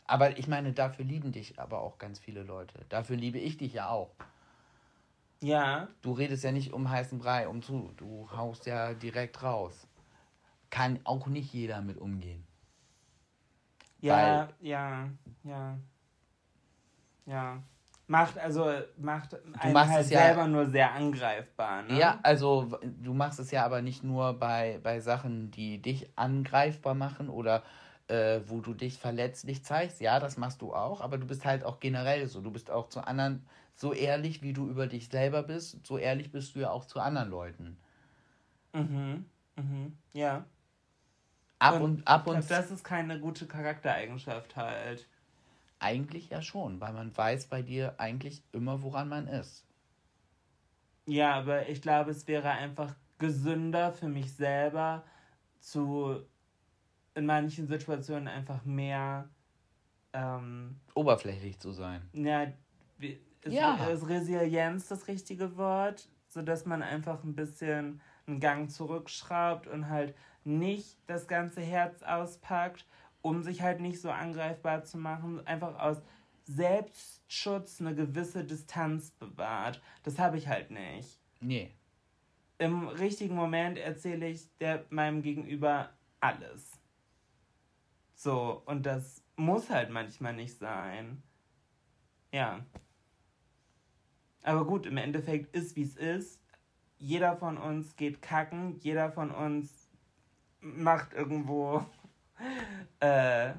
[0.06, 2.86] Aber ich meine, dafür lieben dich aber auch ganz viele Leute.
[2.90, 4.16] Dafür liebe ich dich ja auch.
[5.42, 7.92] Ja, Du redest ja nicht um heißen Brei, um zu.
[7.98, 9.88] Du haust ja direkt raus.
[10.70, 12.46] Kann auch nicht jeder mit umgehen.
[14.00, 15.10] ja, ja,
[15.44, 15.78] ja,
[17.26, 17.64] ja.
[18.08, 22.00] Macht, also, macht einen machst halt es ja- selber nur sehr angreifbar, ne?
[22.00, 26.94] Ja, also du machst es ja aber nicht nur bei, bei Sachen, die dich angreifbar
[26.94, 27.64] machen oder
[28.08, 30.02] äh, wo du dich verletzlich zeigst.
[30.02, 32.42] Ja, das machst du auch, aber du bist halt auch generell so.
[32.42, 36.32] Du bist auch zu anderen so ehrlich, wie du über dich selber bist, so ehrlich
[36.32, 37.78] bist du ja auch zu anderen Leuten.
[38.74, 39.26] Mhm,
[39.56, 40.46] mhm, ja.
[41.60, 45.08] Ab und, ab ich und das ist keine gute Charaktereigenschaft halt.
[45.80, 49.66] Eigentlich ja schon, weil man weiß bei dir eigentlich immer, woran man ist.
[51.08, 55.04] Ja, aber ich glaube, es wäre einfach gesünder für mich selber
[55.60, 56.26] zu
[57.16, 59.30] in manchen Situationen einfach mehr
[60.14, 62.02] ähm, Oberflächlich zu sein.
[62.14, 62.44] ja,
[63.42, 63.76] ist, Ja.
[63.88, 70.16] ist Resilienz das richtige Wort, sodass man einfach ein bisschen einen Gang zurückschraubt und halt
[70.44, 72.86] nicht das ganze Herz auspackt,
[73.26, 75.98] um sich halt nicht so angreifbar zu machen, einfach aus
[76.44, 79.82] Selbstschutz eine gewisse Distanz bewahrt.
[80.04, 81.20] Das habe ich halt nicht.
[81.42, 81.74] Nee.
[82.60, 86.80] Im richtigen Moment erzähle ich der, meinem Gegenüber alles.
[88.14, 91.24] So, und das muss halt manchmal nicht sein.
[92.32, 92.64] Ja.
[94.44, 96.40] Aber gut, im Endeffekt ist wie es ist.
[97.00, 99.90] Jeder von uns geht kacken, jeder von uns
[100.60, 101.84] macht irgendwo.
[103.02, 103.54] Äh,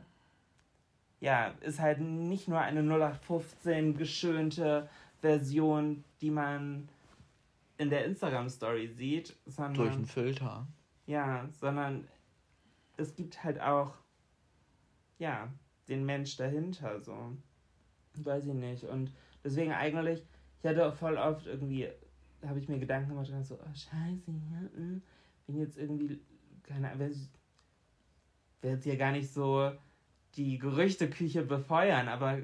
[1.20, 4.88] ja, ist halt nicht nur eine 0815 geschönte
[5.20, 6.88] Version, die man
[7.78, 9.74] in der Instagram-Story sieht, sondern.
[9.74, 10.66] Durch einen Filter.
[11.06, 12.06] Ja, sondern
[12.96, 13.94] es gibt halt auch,
[15.18, 15.48] ja,
[15.88, 17.36] den Mensch dahinter, so.
[18.14, 18.84] Weiß ich nicht.
[18.84, 19.12] Und
[19.44, 20.24] deswegen eigentlich,
[20.62, 21.88] ich hatte auch voll oft irgendwie,
[22.44, 25.02] habe ich mir Gedanken gemacht und so, oh, scheiße, ja, hm,
[25.46, 26.18] bin jetzt irgendwie,
[26.62, 27.14] keine Ahnung,
[28.62, 29.72] will jetzt hier gar nicht so
[30.34, 32.38] die Gerüchteküche befeuern, aber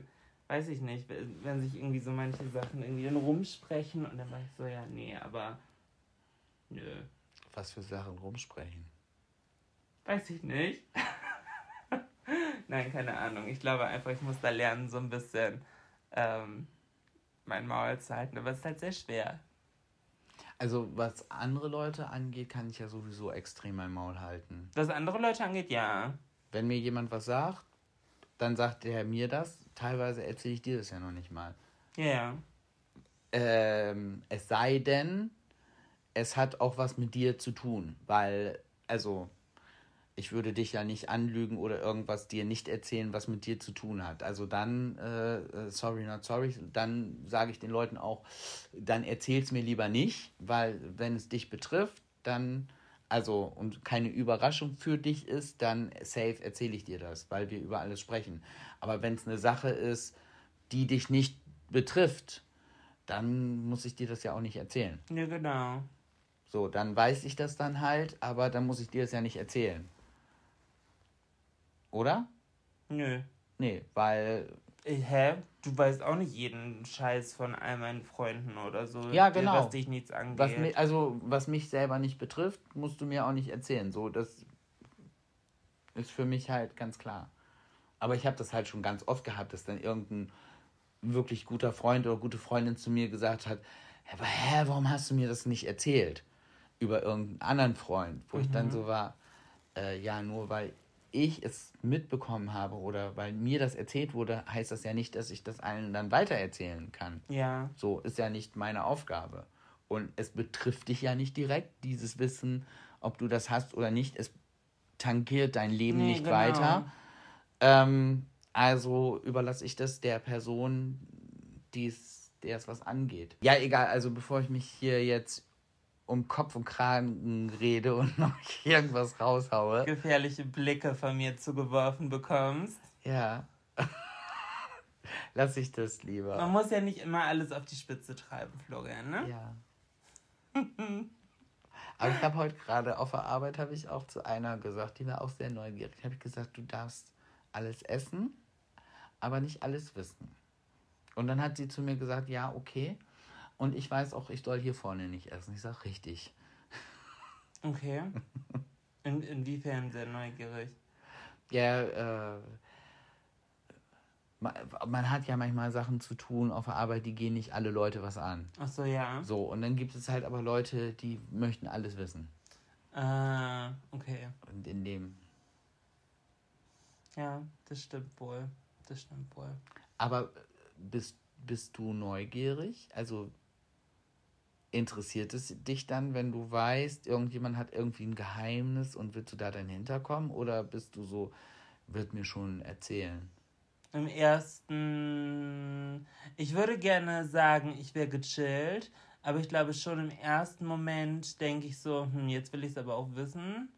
[0.48, 4.30] weiß ich nicht, wenn wenn sich irgendwie so manche Sachen irgendwie dann rumsprechen und dann
[4.30, 5.58] war ich so, ja, nee, aber
[6.68, 7.02] nö.
[7.54, 8.86] Was für Sachen rumsprechen.
[10.04, 10.82] Weiß ich nicht.
[12.68, 13.46] Nein, keine Ahnung.
[13.48, 15.60] Ich glaube einfach, ich muss da lernen, so ein bisschen
[16.12, 16.66] ähm,
[17.44, 18.38] mein Maul zu halten.
[18.38, 19.40] Aber es ist halt sehr schwer.
[20.62, 24.70] Also, was andere Leute angeht, kann ich ja sowieso extrem mein Maul halten.
[24.74, 26.16] Was andere Leute angeht, ja.
[26.52, 27.64] Wenn mir jemand was sagt,
[28.38, 29.58] dann sagt er mir das.
[29.74, 31.56] Teilweise erzähle ich dir das ja noch nicht mal.
[31.96, 32.34] Ja, ja.
[33.32, 35.32] Ähm, es sei denn,
[36.14, 39.28] es hat auch was mit dir zu tun, weil, also,
[40.14, 43.72] ich würde dich ja nicht anlügen oder irgendwas dir nicht erzählen, was mit dir zu
[43.72, 44.22] tun hat.
[44.22, 48.22] Also dann, äh, äh sorry, not sorry, dann sage ich den Leuten auch,
[48.72, 52.68] dann erzähl's mir lieber nicht, weil wenn es dich betrifft, dann,
[53.08, 57.58] also und keine Überraschung für dich ist, dann safe erzähle ich dir das, weil wir
[57.58, 58.42] über alles sprechen.
[58.80, 60.14] Aber wenn es eine Sache ist,
[60.72, 61.40] die dich nicht
[61.70, 62.42] betrifft,
[63.06, 64.98] dann muss ich dir das ja auch nicht erzählen.
[65.10, 65.82] Ja, genau.
[66.50, 69.36] So, dann weiß ich das dann halt, aber dann muss ich dir das ja nicht
[69.36, 69.88] erzählen.
[71.92, 72.26] Oder?
[72.88, 73.20] Nö.
[73.58, 74.48] Nee, weil.
[74.84, 75.34] Äh, hä?
[75.62, 79.00] Du weißt auch nicht jeden Scheiß von all meinen Freunden oder so.
[79.10, 79.54] Ja, genau.
[79.54, 80.38] Was dich nichts angeht.
[80.40, 83.92] Was mich, also, was mich selber nicht betrifft, musst du mir auch nicht erzählen.
[83.92, 84.44] So, das
[85.94, 87.30] ist für mich halt ganz klar.
[88.00, 90.32] Aber ich habe das halt schon ganz oft gehabt, dass dann irgendein
[91.02, 93.60] wirklich guter Freund oder gute Freundin zu mir gesagt hat,
[94.12, 96.24] aber hä, warum hast du mir das nicht erzählt?
[96.80, 98.42] Über irgendeinen anderen Freund, wo mhm.
[98.42, 98.70] ich dann mhm.
[98.72, 99.14] so war,
[99.76, 100.72] äh, ja, nur weil
[101.12, 105.30] ich es mitbekommen habe oder weil mir das erzählt wurde, heißt das ja nicht, dass
[105.30, 107.20] ich das allen dann weitererzählen kann.
[107.28, 107.70] Ja.
[107.76, 109.46] So ist ja nicht meine Aufgabe.
[109.88, 112.66] Und es betrifft dich ja nicht direkt, dieses Wissen,
[113.00, 114.16] ob du das hast oder nicht.
[114.16, 114.32] Es
[114.98, 116.36] tangiert dein Leben nee, nicht genau.
[116.36, 116.92] weiter.
[117.60, 120.98] Ähm, also überlasse ich das der Person,
[121.74, 123.36] der es was angeht.
[123.42, 125.44] Ja, egal, also bevor ich mich hier jetzt
[126.12, 128.34] um Kopf und Kragen rede und noch
[128.64, 129.86] irgendwas raushaue.
[129.86, 132.78] Gefährliche Blicke von mir zugeworfen bekommst.
[133.02, 133.48] Ja.
[135.34, 136.36] Lass ich das lieber.
[136.36, 139.28] Man muss ja nicht immer alles auf die Spitze treiben, Florian, ne?
[139.28, 139.56] Ja.
[141.98, 145.06] Aber ich habe heute gerade auf der Arbeit, habe ich auch zu einer gesagt, die
[145.06, 146.04] war auch sehr neugierig.
[146.04, 147.10] Habe ich gesagt, du darfst
[147.52, 148.34] alles essen,
[149.20, 150.34] aber nicht alles wissen.
[151.14, 152.98] Und dann hat sie zu mir gesagt, ja, okay.
[153.58, 155.54] Und ich weiß auch, ich soll hier vorne nicht essen.
[155.54, 156.32] Ich sage richtig.
[157.62, 158.02] Okay.
[159.04, 160.68] In, inwiefern sehr neugierig?
[161.50, 162.40] Ja, äh,
[164.40, 164.54] man,
[164.86, 168.02] man, hat ja manchmal Sachen zu tun auf der Arbeit, die gehen nicht alle Leute
[168.02, 168.48] was an.
[168.58, 169.22] Ach so, ja.
[169.22, 172.28] So, und dann gibt es halt aber Leute, die möchten alles wissen.
[172.92, 174.28] Ah, okay.
[174.50, 175.16] Und in dem.
[177.16, 178.48] Ja, das stimmt wohl.
[178.86, 179.54] Das stimmt wohl.
[179.98, 180.30] Aber
[180.76, 182.88] bist, bist du neugierig?
[182.94, 183.30] Also
[184.72, 189.36] interessiert es dich dann, wenn du weißt, irgendjemand hat irgendwie ein Geheimnis und willst du
[189.36, 190.30] da dann hinterkommen?
[190.30, 191.30] Oder bist du so,
[191.86, 193.30] wird mir schon erzählen?
[193.92, 196.06] Im ersten,
[196.38, 201.66] ich würde gerne sagen, ich wäre gechillt, aber ich glaube schon im ersten Moment denke
[201.66, 203.68] ich so, hm, jetzt will ich es aber auch wissen.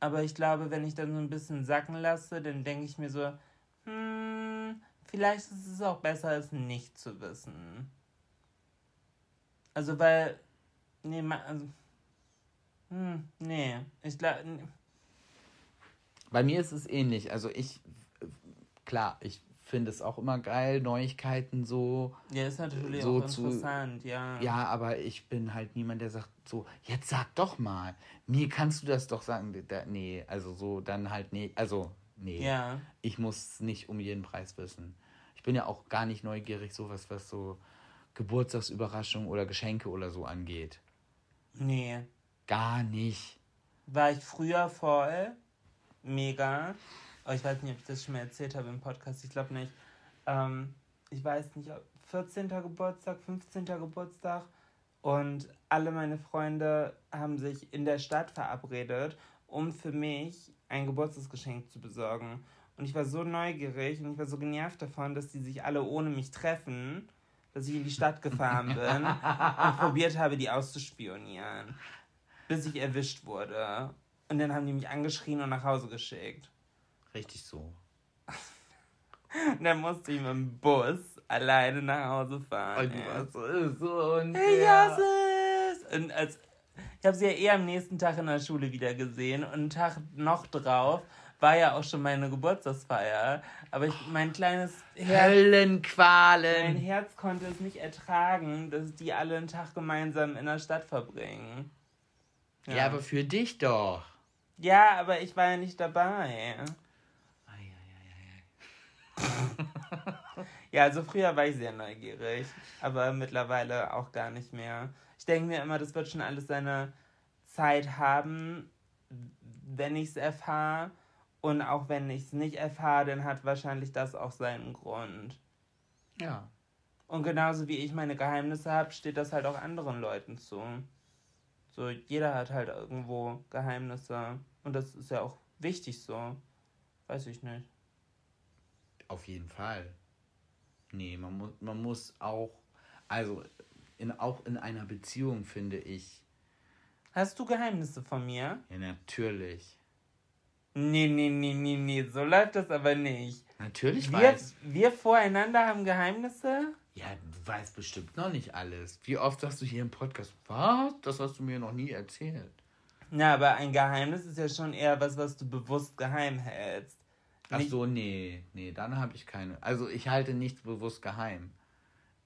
[0.00, 3.10] Aber ich glaube, wenn ich dann so ein bisschen sacken lasse, dann denke ich mir
[3.10, 3.32] so,
[3.84, 7.90] hm, vielleicht ist es auch besser, es nicht zu wissen.
[9.78, 10.40] Also, weil.
[11.04, 11.68] Nee, also.
[12.88, 13.76] Hm, nee.
[14.02, 14.40] Ich glaube.
[14.44, 14.64] Nee.
[16.32, 17.30] Bei mir ist es ähnlich.
[17.30, 17.80] Also, ich.
[18.84, 22.16] Klar, ich finde es auch immer geil, Neuigkeiten so.
[22.32, 24.40] Ja, ist natürlich so auch interessant, zu, ja.
[24.40, 27.94] Ja, aber ich bin halt niemand, der sagt so, jetzt sag doch mal,
[28.26, 29.54] mir kannst du das doch sagen.
[29.86, 32.44] nee, also so, dann halt, nee, also, nee.
[32.44, 32.80] Ja.
[33.00, 34.96] Ich muss nicht um jeden Preis wissen.
[35.36, 37.58] Ich bin ja auch gar nicht neugierig, sowas, was so
[38.14, 40.80] Geburtstagsüberraschungen oder Geschenke oder so angeht.
[41.54, 42.00] Nee.
[42.46, 43.38] Gar nicht.
[43.86, 45.32] War ich früher voll.
[46.02, 46.74] Mega.
[47.24, 49.24] Aber ich weiß nicht, ob ich das schon mal erzählt habe im Podcast.
[49.24, 49.72] Ich glaube nicht.
[50.26, 50.74] Ähm,
[51.10, 51.70] ich weiß nicht,
[52.02, 52.48] 14.
[52.48, 53.64] Geburtstag, 15.
[53.66, 54.44] Geburtstag.
[55.00, 61.70] Und alle meine Freunde haben sich in der Stadt verabredet, um für mich ein Geburtstagsgeschenk
[61.70, 62.44] zu besorgen.
[62.76, 65.82] Und ich war so neugierig und ich war so genervt davon, dass die sich alle
[65.82, 67.08] ohne mich treffen
[67.58, 71.74] dass ich in die Stadt gefahren bin und probiert habe, die auszuspionieren.
[72.46, 73.90] Bis ich erwischt wurde.
[74.28, 76.50] Und dann haben die mich angeschrien und nach Hause geschickt.
[77.14, 77.72] Richtig so.
[79.58, 82.86] und dann musste ich mit dem Bus alleine nach Hause fahren.
[82.86, 85.02] Und du warst so, und Ich hasse
[85.72, 85.96] es!
[85.96, 86.38] Und als,
[87.00, 89.70] ich habe sie ja eh am nächsten Tag in der Schule wieder gesehen und einen
[89.70, 91.02] Tag noch drauf
[91.40, 93.42] war ja auch schon meine Geburtstagsfeier.
[93.70, 95.30] Aber ich, mein kleines Herz.
[95.30, 96.74] Höllenqualen.
[96.74, 100.84] Mein Herz konnte es nicht ertragen, dass die alle einen Tag gemeinsam in der Stadt
[100.84, 101.70] verbringen.
[102.66, 104.04] Ja, ja aber für dich doch.
[104.56, 106.56] Ja, aber ich war ja nicht dabei.
[110.70, 112.46] Ja, also früher war ich sehr neugierig,
[112.80, 114.90] aber mittlerweile auch gar nicht mehr.
[115.18, 116.92] Ich denke mir immer, das wird schon alles seine
[117.46, 118.70] Zeit haben,
[119.66, 120.90] wenn ich es erfahre.
[121.40, 125.38] Und auch wenn ich es nicht erfahre, dann hat wahrscheinlich das auch seinen Grund.
[126.20, 126.50] Ja.
[127.06, 130.62] Und genauso wie ich meine Geheimnisse habe, steht das halt auch anderen Leuten zu.
[131.70, 134.38] So, jeder hat halt irgendwo Geheimnisse.
[134.64, 136.36] Und das ist ja auch wichtig so.
[137.06, 137.64] Weiß ich nicht.
[139.06, 139.94] Auf jeden Fall.
[140.92, 142.50] Nee, man muss, man muss auch,
[143.06, 143.42] also
[143.96, 146.22] in, auch in einer Beziehung finde ich.
[147.12, 148.62] Hast du Geheimnisse von mir?
[148.68, 149.77] Ja, natürlich.
[150.80, 153.44] Nee, nee, nee, nee, nee, so läuft das aber nicht.
[153.58, 154.54] Natürlich Wir, weiß.
[154.62, 156.72] wir voreinander haben Geheimnisse?
[156.94, 159.00] Ja, du weißt bestimmt noch nicht alles.
[159.02, 160.94] Wie oft sagst du hier im Podcast, was?
[161.02, 162.52] Das hast du mir noch nie erzählt.
[163.10, 166.96] Na, aber ein Geheimnis ist ja schon eher was, was du bewusst geheim hältst.
[167.50, 169.60] Ach so, nee, nee, dann habe ich keine.
[169.60, 171.50] Also ich halte nichts bewusst geheim.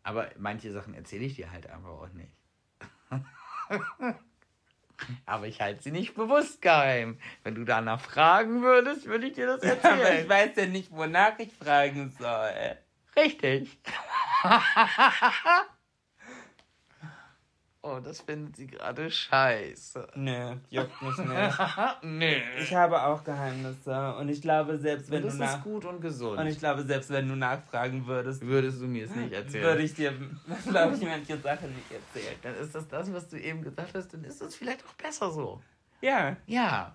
[0.02, 2.32] Aber manche Sachen erzähle ich dir halt einfach auch nicht.
[5.26, 7.18] Aber ich halte sie nicht bewusst geheim.
[7.44, 10.28] Wenn du danach fragen würdest, würde ich dir das Aber ich erzählen.
[10.28, 12.76] weiß ja nicht, wonach ich fragen soll.
[13.16, 13.78] Richtig.
[17.82, 20.08] oh, das findet sie gerade scheiße.
[20.14, 21.58] Nö, juckt mich nicht.
[22.02, 22.42] nee.
[22.60, 26.00] Ich habe auch Geheimnisse und ich glaube, selbst wenn das du ist nach gut und
[26.00, 26.38] gesund.
[26.38, 29.64] und ich glaube, selbst wenn du nachfragen würdest, Würdest du mir es nicht erzählen?
[29.64, 30.12] würde ich dir,
[30.68, 32.36] glaube ich, manche Sachen nicht erzählen.
[32.42, 35.30] dann ist das das, was du eben gesagt hast, dann ist es vielleicht auch besser
[35.30, 35.60] so.
[36.00, 36.94] Ja, Ja,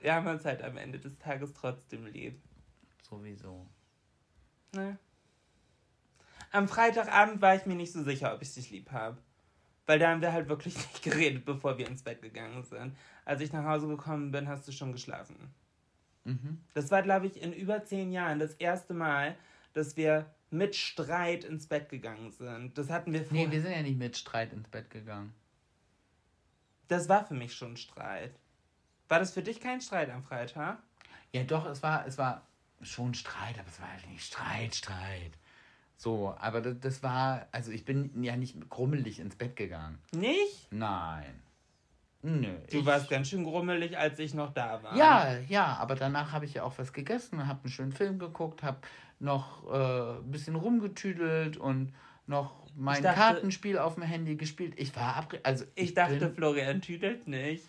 [0.00, 2.38] wir haben uns halt am Ende des Tages trotzdem lieb.
[3.08, 3.66] sowieso.
[4.72, 4.98] Ne?
[6.52, 9.16] Am Freitagabend war ich mir nicht so sicher, ob ich dich lieb habe.
[9.86, 12.96] Weil da haben wir halt wirklich nicht geredet, bevor wir ins Bett gegangen sind.
[13.24, 15.36] Als ich nach Hause gekommen bin, hast du schon geschlafen.
[16.24, 16.60] Mhm.
[16.72, 19.36] Das war, glaube ich, in über zehn Jahren das erste Mal,
[19.74, 22.78] dass wir mit Streit ins Bett gegangen sind.
[22.78, 23.50] Das hatten wir Nee, vorher.
[23.50, 25.34] wir sind ja nicht mit Streit ins Bett gegangen.
[26.88, 28.34] das war für mich schon Streit.
[29.08, 30.78] War das für dich kein Streit am Freitag?
[31.32, 32.46] Ja, doch, es war, es war
[32.82, 35.32] schon Streit, aber es war halt nicht Streit, Streit.
[35.96, 39.98] So, aber das, das war, also ich bin ja nicht grummelig ins Bett gegangen.
[40.12, 40.68] Nicht?
[40.70, 41.40] Nein.
[42.22, 42.54] Nö.
[42.70, 44.96] Du ich, warst ganz schön grummelig, als ich noch da war.
[44.96, 48.62] Ja, ja, aber danach habe ich ja auch was gegessen, habe einen schönen Film geguckt,
[48.62, 48.78] habe
[49.20, 51.92] noch äh, ein bisschen rumgetüdelt und
[52.26, 54.74] noch mein dachte- Kartenspiel auf dem Handy gespielt.
[54.76, 55.38] Ich war abge...
[55.42, 57.64] Also Ich dachte, bin, Florian tüdelt nicht.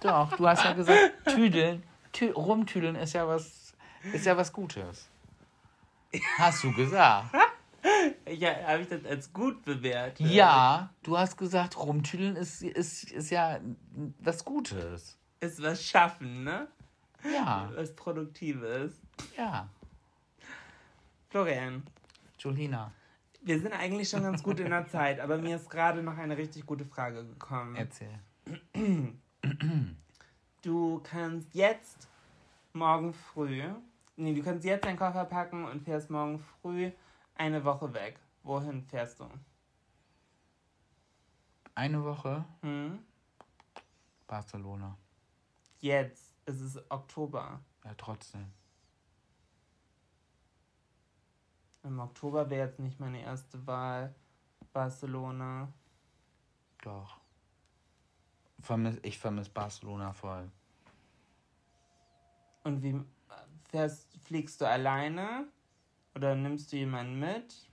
[0.00, 1.82] Doch, du hast ja gesagt, tüdeln,
[2.12, 3.74] tü rumtüdeln ist ja was,
[4.12, 5.08] ist ja was Gutes.
[6.38, 7.34] Hast du gesagt?
[8.28, 10.24] Ja, habe ich das als gut bewertet?
[10.26, 13.58] Ja, du hast gesagt, rumtüdeln ist, ist, ist ja
[14.20, 15.18] was Gutes.
[15.40, 16.68] Ist was schaffen, ne?
[17.24, 19.00] Ja, Was Produktives.
[19.36, 19.68] ja.
[21.28, 21.82] Florian,
[22.38, 22.92] Julina,
[23.42, 26.36] wir sind eigentlich schon ganz gut in der Zeit, aber mir ist gerade noch eine
[26.36, 27.74] richtig gute Frage gekommen.
[27.76, 28.18] erzähl.
[30.62, 32.08] Du kannst jetzt
[32.72, 33.64] morgen früh,
[34.16, 36.92] nee, du kannst jetzt deinen Koffer packen und fährst morgen früh
[37.34, 38.18] eine Woche weg.
[38.42, 39.28] Wohin fährst du?
[41.74, 43.04] Eine Woche Hm?
[44.26, 44.96] Barcelona.
[45.80, 46.34] Jetzt.
[46.44, 47.60] Es ist Oktober.
[47.84, 48.52] Ja, trotzdem.
[51.82, 54.14] Im Oktober wäre jetzt nicht meine erste Wahl.
[54.72, 55.72] Barcelona.
[56.82, 57.20] Doch.
[58.60, 60.50] Vermiss, ich vermisse Barcelona voll.
[62.64, 63.04] Und wie
[63.72, 65.48] fährst, fliegst du alleine?
[66.14, 67.68] Oder nimmst du jemanden mit?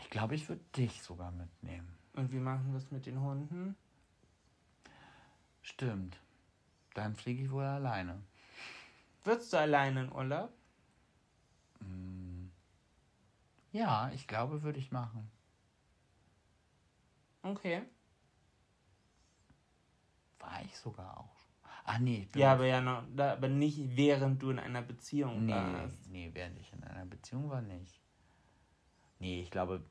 [0.00, 1.96] Ich glaube, ich würde dich sogar mitnehmen.
[2.14, 3.76] Und wie machen wir es mit den Hunden?
[5.62, 6.20] Stimmt.
[6.94, 8.22] Dann fliege ich wohl alleine.
[9.22, 10.52] Würdest du alleine in Urlaub?
[13.72, 15.30] Ja, ich glaube, würde ich machen.
[17.42, 17.82] Okay.
[20.38, 21.33] War ich sogar auch.
[21.84, 24.82] Ach nee, ich bin Ja, aber ja noch, da, aber nicht während du in einer
[24.82, 26.10] Beziehung Nee, warst.
[26.10, 28.00] nee, während ich in einer Beziehung war, nicht.
[29.18, 29.82] Nee, ich glaube,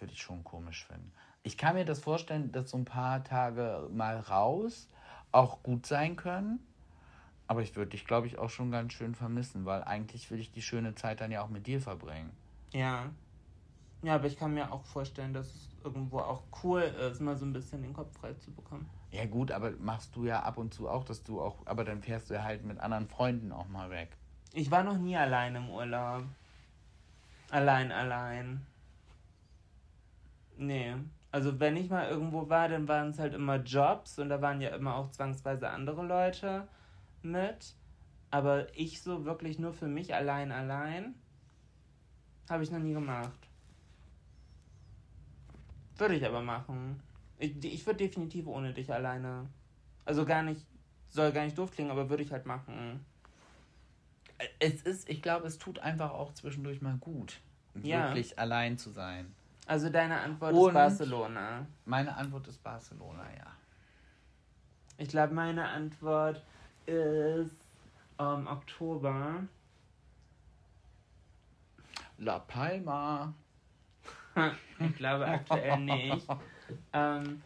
[0.00, 1.12] würde ich schon komisch finden.
[1.42, 4.88] Ich kann mir das vorstellen, dass so ein paar Tage mal raus
[5.32, 6.60] auch gut sein können.
[7.46, 10.52] Aber ich würde dich, glaube ich, auch schon ganz schön vermissen, weil eigentlich will ich
[10.52, 12.30] die schöne Zeit dann ja auch mit dir verbringen.
[12.72, 13.10] Ja.
[14.02, 17.44] Ja, aber ich kann mir auch vorstellen, dass es irgendwo auch cool ist, mal so
[17.46, 18.88] ein bisschen den Kopf frei zu bekommen.
[19.10, 22.02] Ja gut, aber machst du ja ab und zu auch, dass du auch, aber dann
[22.02, 24.10] fährst du ja halt mit anderen Freunden auch mal weg.
[24.52, 26.24] Ich war noch nie allein im Urlaub.
[27.50, 28.66] Allein, allein.
[30.56, 30.94] Nee.
[31.30, 34.60] Also wenn ich mal irgendwo war, dann waren es halt immer Jobs und da waren
[34.60, 36.68] ja immer auch zwangsweise andere Leute
[37.22, 37.74] mit.
[38.30, 41.14] Aber ich so wirklich nur für mich allein, allein,
[42.50, 43.38] habe ich noch nie gemacht.
[45.96, 47.02] Würde ich aber machen.
[47.38, 49.46] Ich, ich würde definitiv ohne dich alleine.
[50.04, 50.66] Also gar nicht,
[51.08, 53.04] soll gar nicht doof klingen, aber würde ich halt machen.
[54.58, 57.40] Es ist, ich glaube, es tut einfach auch zwischendurch mal gut,
[57.82, 58.08] Ja.
[58.08, 59.34] wirklich allein zu sein.
[59.66, 61.66] Also deine Antwort Und- ist Barcelona.
[61.84, 63.46] Meine Antwort ist Barcelona, ja.
[64.96, 66.42] Ich glaube, meine Antwort
[66.86, 67.68] ist
[68.18, 69.44] ähm, Oktober.
[72.18, 73.32] La Palma.
[74.80, 76.26] ich glaube aktuell nicht.
[76.92, 77.42] Ähm,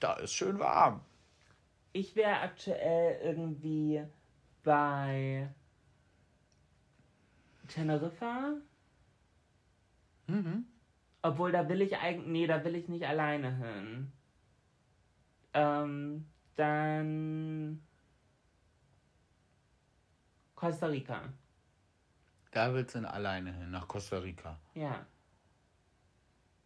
[0.00, 1.00] Da ist schön warm.
[1.92, 4.02] ich wäre aktuell irgendwie
[4.62, 5.48] bei
[7.68, 8.54] Teneriffa.
[10.26, 10.64] Mhm.
[11.22, 12.26] Obwohl, da will ich eigentlich.
[12.26, 14.12] Nee, da will ich nicht alleine hin.
[15.52, 16.26] Ähm,
[16.56, 17.82] dann.
[20.54, 21.22] Costa Rica.
[22.52, 24.58] Da willst du alleine hin, nach Costa Rica.
[24.74, 25.06] Ja.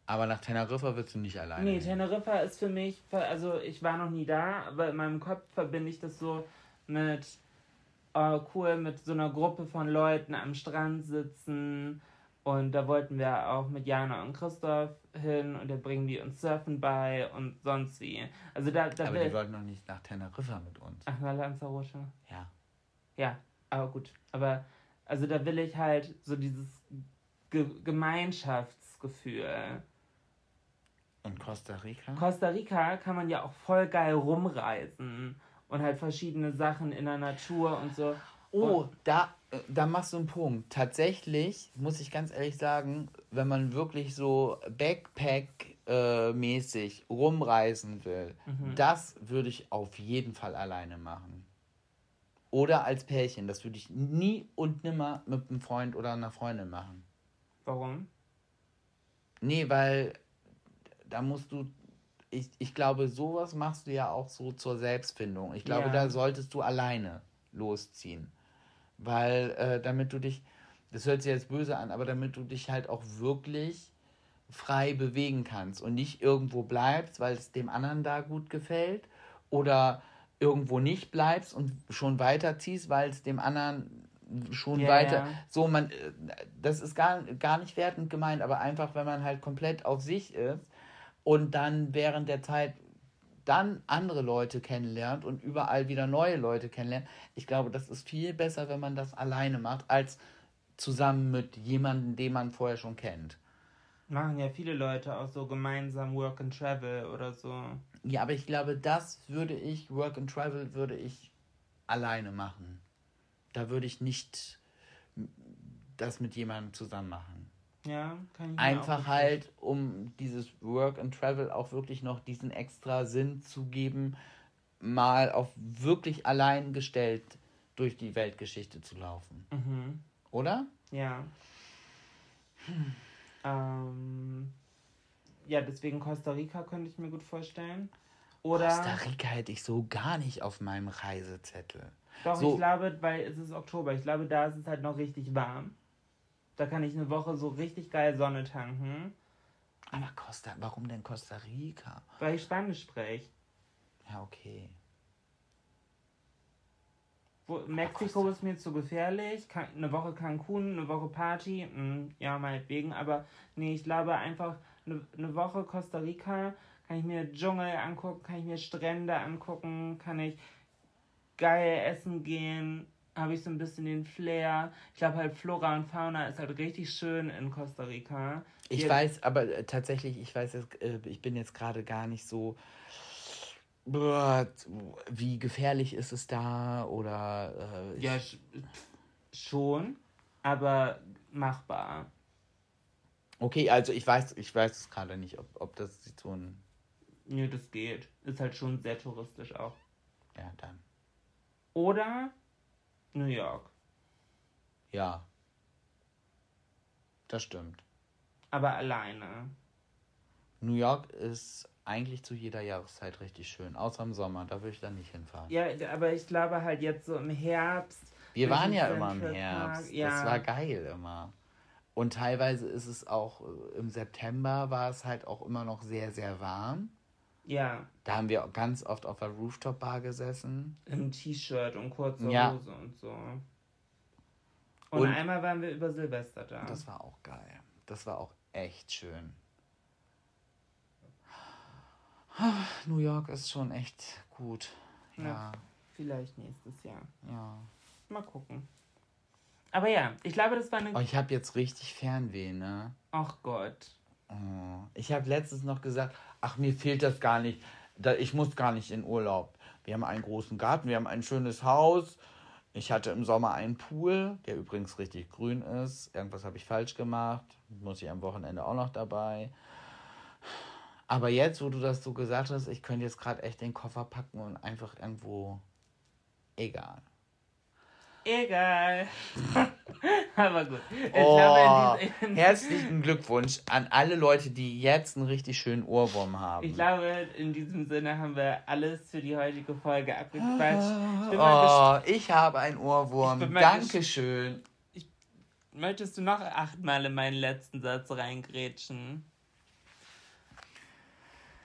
[0.07, 1.79] Aber nach Teneriffa willst du nicht alleine Nee.
[1.79, 5.89] Teneriffa ist für mich, also ich war noch nie da, aber in meinem Kopf verbinde
[5.89, 6.47] ich das so
[6.87, 7.27] mit
[8.15, 12.03] äh, cool, mit so einer Gruppe von Leuten am Strand sitzen.
[12.43, 16.43] Und da wollten wir auch mit Jana und Christoph hin und da bringen die uns
[16.43, 18.23] Surfen bei und sonst wie.
[18.53, 21.03] Also da, da Aber die wollten noch nicht nach Teneriffa mit uns.
[21.07, 22.07] Ach, na Lanzarote.
[22.31, 22.47] Ja.
[23.17, 23.39] Ja,
[23.71, 24.13] aber gut.
[24.33, 24.63] Aber
[25.07, 26.69] also da will ich halt so dieses
[27.49, 29.83] Ge Gemeinschaftsgefühl.
[31.25, 32.15] Und Costa Rica?
[32.15, 35.35] Costa Rica kann man ja auch voll geil rumreisen
[35.69, 38.15] und halt verschiedene Sachen in der Natur und so.
[38.53, 40.73] Oh, da, äh, da machst du einen Punkt.
[40.73, 48.37] Tatsächlich, muss ich ganz ehrlich sagen, wenn man wirklich so Backpack-mäßig rumreisen will,
[48.77, 51.45] das würde ich auf jeden Fall alleine machen.
[52.53, 53.49] Oder als Pärchen.
[53.49, 57.03] Das würde ich nie und nimmer mit einem Freund oder einer Freundin machen.
[57.65, 58.07] Warum?
[59.41, 60.13] Nee, weil
[61.05, 61.67] da musst du.
[62.31, 65.55] Ich, ich glaube, sowas machst du ja auch so zur Selbstfindung.
[65.55, 65.93] Ich glaube, Ja.
[65.93, 67.21] da solltest du alleine
[67.53, 68.33] losziehen.
[68.99, 70.43] Weil, äh, damit du dich,
[70.91, 73.91] das hört sich jetzt böse an, aber damit du dich halt auch wirklich
[74.51, 79.09] frei bewegen kannst und nicht irgendwo bleibst, weil es dem anderen da gut gefällt
[79.51, 80.03] oder
[80.41, 84.09] irgendwo nicht bleibst und schon weiterziehst, weil es dem anderen
[84.51, 85.17] schon Ja, weiter.
[85.19, 85.29] ja.
[85.49, 86.13] So, man, äh,
[86.61, 90.35] das ist gar, gar nicht wertend gemeint, aber einfach, wenn man halt komplett auf sich
[90.35, 90.65] ist
[91.25, 92.75] und dann während der Zeit
[93.45, 97.07] dann andere Leute kennenlernt und überall wieder neue Leute kennenlernt.
[97.35, 100.19] Ich glaube, das ist viel besser, wenn man das alleine macht, als
[100.77, 103.39] zusammen mit jemandem, den man vorher schon kennt.
[104.09, 107.65] Machen ja viele Leute auch so gemeinsam Work and Travel oder so.
[108.03, 111.31] Ja, aber ich glaube, das würde ich, Work and Travel, würde ich
[111.87, 112.81] alleine machen.
[113.53, 114.59] Da würde ich nicht
[115.97, 117.34] das mit jemandem zusammen machen.
[117.87, 123.05] Ja, kann ich Einfach halt, um dieses Work and Travel auch wirklich noch diesen extra
[123.05, 124.17] Sinn zu geben,
[124.81, 127.25] mal auf wirklich allein gestellt
[127.77, 129.47] durch die Weltgeschichte zu laufen.
[129.51, 130.01] Mhm.
[130.31, 130.67] Oder?
[130.91, 131.25] Ja.
[133.45, 134.53] Ähm,
[135.47, 137.91] ja, deswegen Costa Rica könnte ich mir gut vorstellen.
[138.43, 141.93] Oder Costa Rica hätte ich so gar nicht auf meinem Reisezettel.
[142.25, 144.97] doch, so- ich glaube, weil es ist Oktober, ich glaube, da ist es halt noch
[144.97, 145.75] richtig warm.
[146.57, 149.13] Da kann ich eine Woche so richtig geil Sonne tanken,
[149.91, 152.03] Aber Costa, warum denn Costa Rica?
[152.21, 153.29] weil ich Spanisch spreche.
[154.09, 154.71] Ja, okay.
[157.47, 159.49] Wo, Mexiko ist mir zu gefährlich.
[159.49, 161.67] Ka- Eine Woche Cancun, eine Woche Party.
[161.67, 162.93] mm, ja, meinetwegen.
[162.93, 163.27] Aber
[163.57, 166.55] nee, ich glaube einfach, eine, eine Woche Costa Rica
[166.89, 170.39] kann ich mir Dschungel angucken, kann ich mir Strände angucken, kann ich
[171.37, 172.87] geil essen gehen.
[173.17, 174.73] Habe ich so ein bisschen den Flair.
[174.93, 178.45] Ich glaube halt Flora und Fauna ist halt richtig schön in Costa Rica.
[178.69, 182.07] Ich Hier- weiß, aber äh, tatsächlich, ich weiß jetzt, äh, ich bin jetzt gerade gar
[182.09, 182.57] nicht so.
[183.87, 186.85] Wie gefährlich ist es da?
[186.87, 187.93] Oder.
[187.97, 188.39] Äh, Ja, sch
[189.33, 189.97] schon,
[190.43, 191.01] aber
[191.31, 192.11] machbar.
[193.41, 196.61] Okay, also ich weiß, ich weiß es gerade nicht, ob, ob das so ein.
[197.27, 198.09] Nö, das geht.
[198.25, 199.77] Ist halt schon sehr touristisch auch.
[200.37, 200.79] Ja, dann.
[201.75, 202.31] Oder
[203.15, 203.71] New York.
[204.93, 205.25] Ja.
[207.29, 207.83] Das stimmt.
[208.51, 209.51] Aber alleine.
[210.61, 213.77] New York ist eigentlich zu jeder Jahreszeit richtig schön.
[213.77, 215.51] Außer im Sommer, da würde ich dann nicht hinfahren.
[215.51, 218.15] Ja, aber ich glaube halt jetzt so im Herbst.
[218.33, 219.93] Wir waren ja immer im Herbst.
[219.93, 220.09] Ja.
[220.09, 221.33] Das war geil immer.
[221.95, 226.11] Und teilweise ist es auch äh, im September war es halt auch immer noch sehr,
[226.11, 226.91] sehr warm.
[227.47, 227.87] Ja.
[228.05, 230.79] Da haben wir ganz oft auf der Rooftop-Bar gesessen.
[230.87, 232.53] Im T-Shirt und kurzer Ja.
[232.53, 233.11] Hose und so.
[234.91, 236.65] Und, Und- einmal waren wir über Silvester da.
[236.65, 237.61] Das war auch geil.
[237.87, 239.35] Das war auch echt schön.
[242.87, 244.71] New York ist schon echt gut.
[245.17, 245.53] Ja, Ja.
[245.93, 247.01] Vielleicht nächstes Jahr.
[247.29, 247.57] ja.
[248.09, 248.67] Mal gucken.
[249.71, 250.93] Aber ja, ich glaube, das war eine.
[250.93, 252.93] Oh, ich habe jetzt richtig Fernweh, ne?
[253.13, 253.97] Ach Gott.
[254.29, 254.85] Oh.
[254.95, 257.63] Ich habe letztens noch gesagt, ach, mir fehlt das gar nicht.
[258.19, 259.57] Ich muss gar nicht in Urlaub.
[259.85, 262.19] Wir haben einen großen Garten, wir haben ein schönes Haus.
[262.75, 266.15] Ich hatte im Sommer einen Pool, der übrigens richtig grün ist.
[266.15, 267.47] Irgendwas habe ich falsch gemacht.
[267.69, 269.51] Muss ich am Wochenende auch noch dabei.
[271.07, 274.05] Aber jetzt, wo du das so gesagt hast, ich könnte jetzt gerade echt den Koffer
[274.05, 275.61] packen und einfach irgendwo.
[276.57, 277.01] Egal.
[278.25, 279.07] Egal.
[280.37, 280.81] Aber gut.
[280.91, 281.99] Ich Oh, glaube,
[282.35, 286.67] herzlichen Glückwunsch an alle Leute, die jetzt einen richtig schönen Ohrwurm haben.
[286.67, 287.07] Ich glaube,
[287.37, 290.91] in diesem Sinne haben wir alles für die heutige Folge abgequatscht.
[291.33, 293.55] Ich mal Oh, ich habe einen Ich Ohrwurm.
[293.55, 294.63] Dankeschön.
[294.95, 295.07] ges-
[295.73, 299.25] Möchtest du noch achtmal in meinen letzten Satz reingrätschen?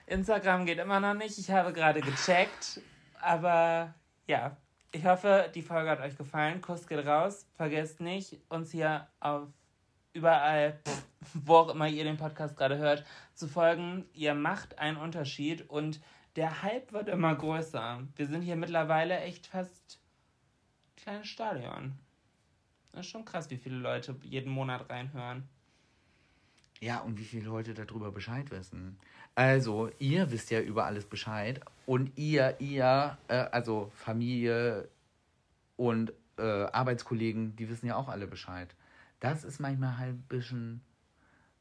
[0.06, 1.38] Instagram geht immer noch nicht.
[1.38, 2.80] Ich habe gerade gecheckt.
[3.22, 3.94] Aber
[4.26, 4.56] ja,
[4.92, 6.60] ich hoffe, die Folge hat euch gefallen.
[6.60, 7.46] Kuss geht raus.
[7.54, 9.48] Vergesst nicht, uns hier auf
[10.12, 10.80] überall,
[11.34, 13.04] wo auch immer ihr den Podcast gerade hört,
[13.34, 14.06] zu folgen.
[14.12, 16.00] Ihr macht einen Unterschied und
[16.36, 18.02] der Hype wird immer größer.
[18.16, 20.00] Wir sind hier mittlerweile echt fast
[20.90, 21.98] ein kleines Stadion.
[22.92, 25.48] Das ist schon krass, wie viele Leute jeden Monat reinhören.
[26.80, 28.98] Ja, und wie viele Leute darüber Bescheid wissen.
[29.34, 31.60] Also, ihr wisst ja über alles Bescheid.
[31.84, 34.88] Und ihr, ihr, äh, also Familie
[35.76, 38.74] und äh, Arbeitskollegen, die wissen ja auch alle Bescheid.
[39.20, 40.80] Das ist manchmal halt ein bisschen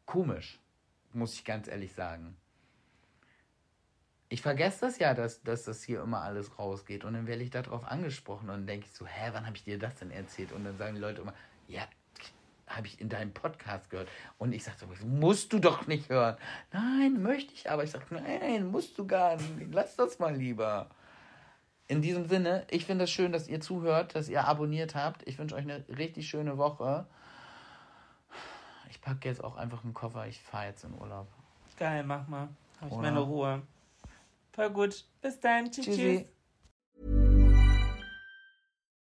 [0.05, 0.59] komisch,
[1.11, 2.37] muss ich ganz ehrlich sagen.
[4.29, 7.03] Ich vergesse das ja, dass, dass das hier immer alles rausgeht.
[7.03, 9.79] Und dann werde ich darauf angesprochen und denke ich so, hä, wann habe ich dir
[9.79, 10.51] das denn erzählt?
[10.53, 11.33] Und dann sagen die Leute immer,
[11.67, 11.81] ja,
[12.69, 14.07] habe ich in deinem Podcast gehört.
[14.37, 16.37] Und ich sage so, musst du doch nicht hören.
[16.71, 17.83] Nein, möchte ich aber.
[17.83, 19.73] Ich sage, nein, musst du gar nicht.
[19.73, 20.89] Lass das mal lieber.
[21.87, 25.27] In diesem Sinne, ich finde es schön, dass ihr zuhört, dass ihr abonniert habt.
[25.27, 27.07] Ich wünsche euch eine richtig schöne Woche.
[28.91, 30.27] Ich packe jetzt auch einfach einen Koffer.
[30.27, 31.27] Ich fahre jetzt in Urlaub.
[31.77, 32.49] Geil, mach mal.
[32.79, 33.63] Hab ich meine Ruhe.
[34.53, 35.03] Voll gut.
[35.21, 35.71] Bis dann.
[35.71, 35.85] Tschüss.
[35.85, 36.17] Tschüssi.
[36.19, 36.38] tschüss.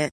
[0.00, 0.12] it.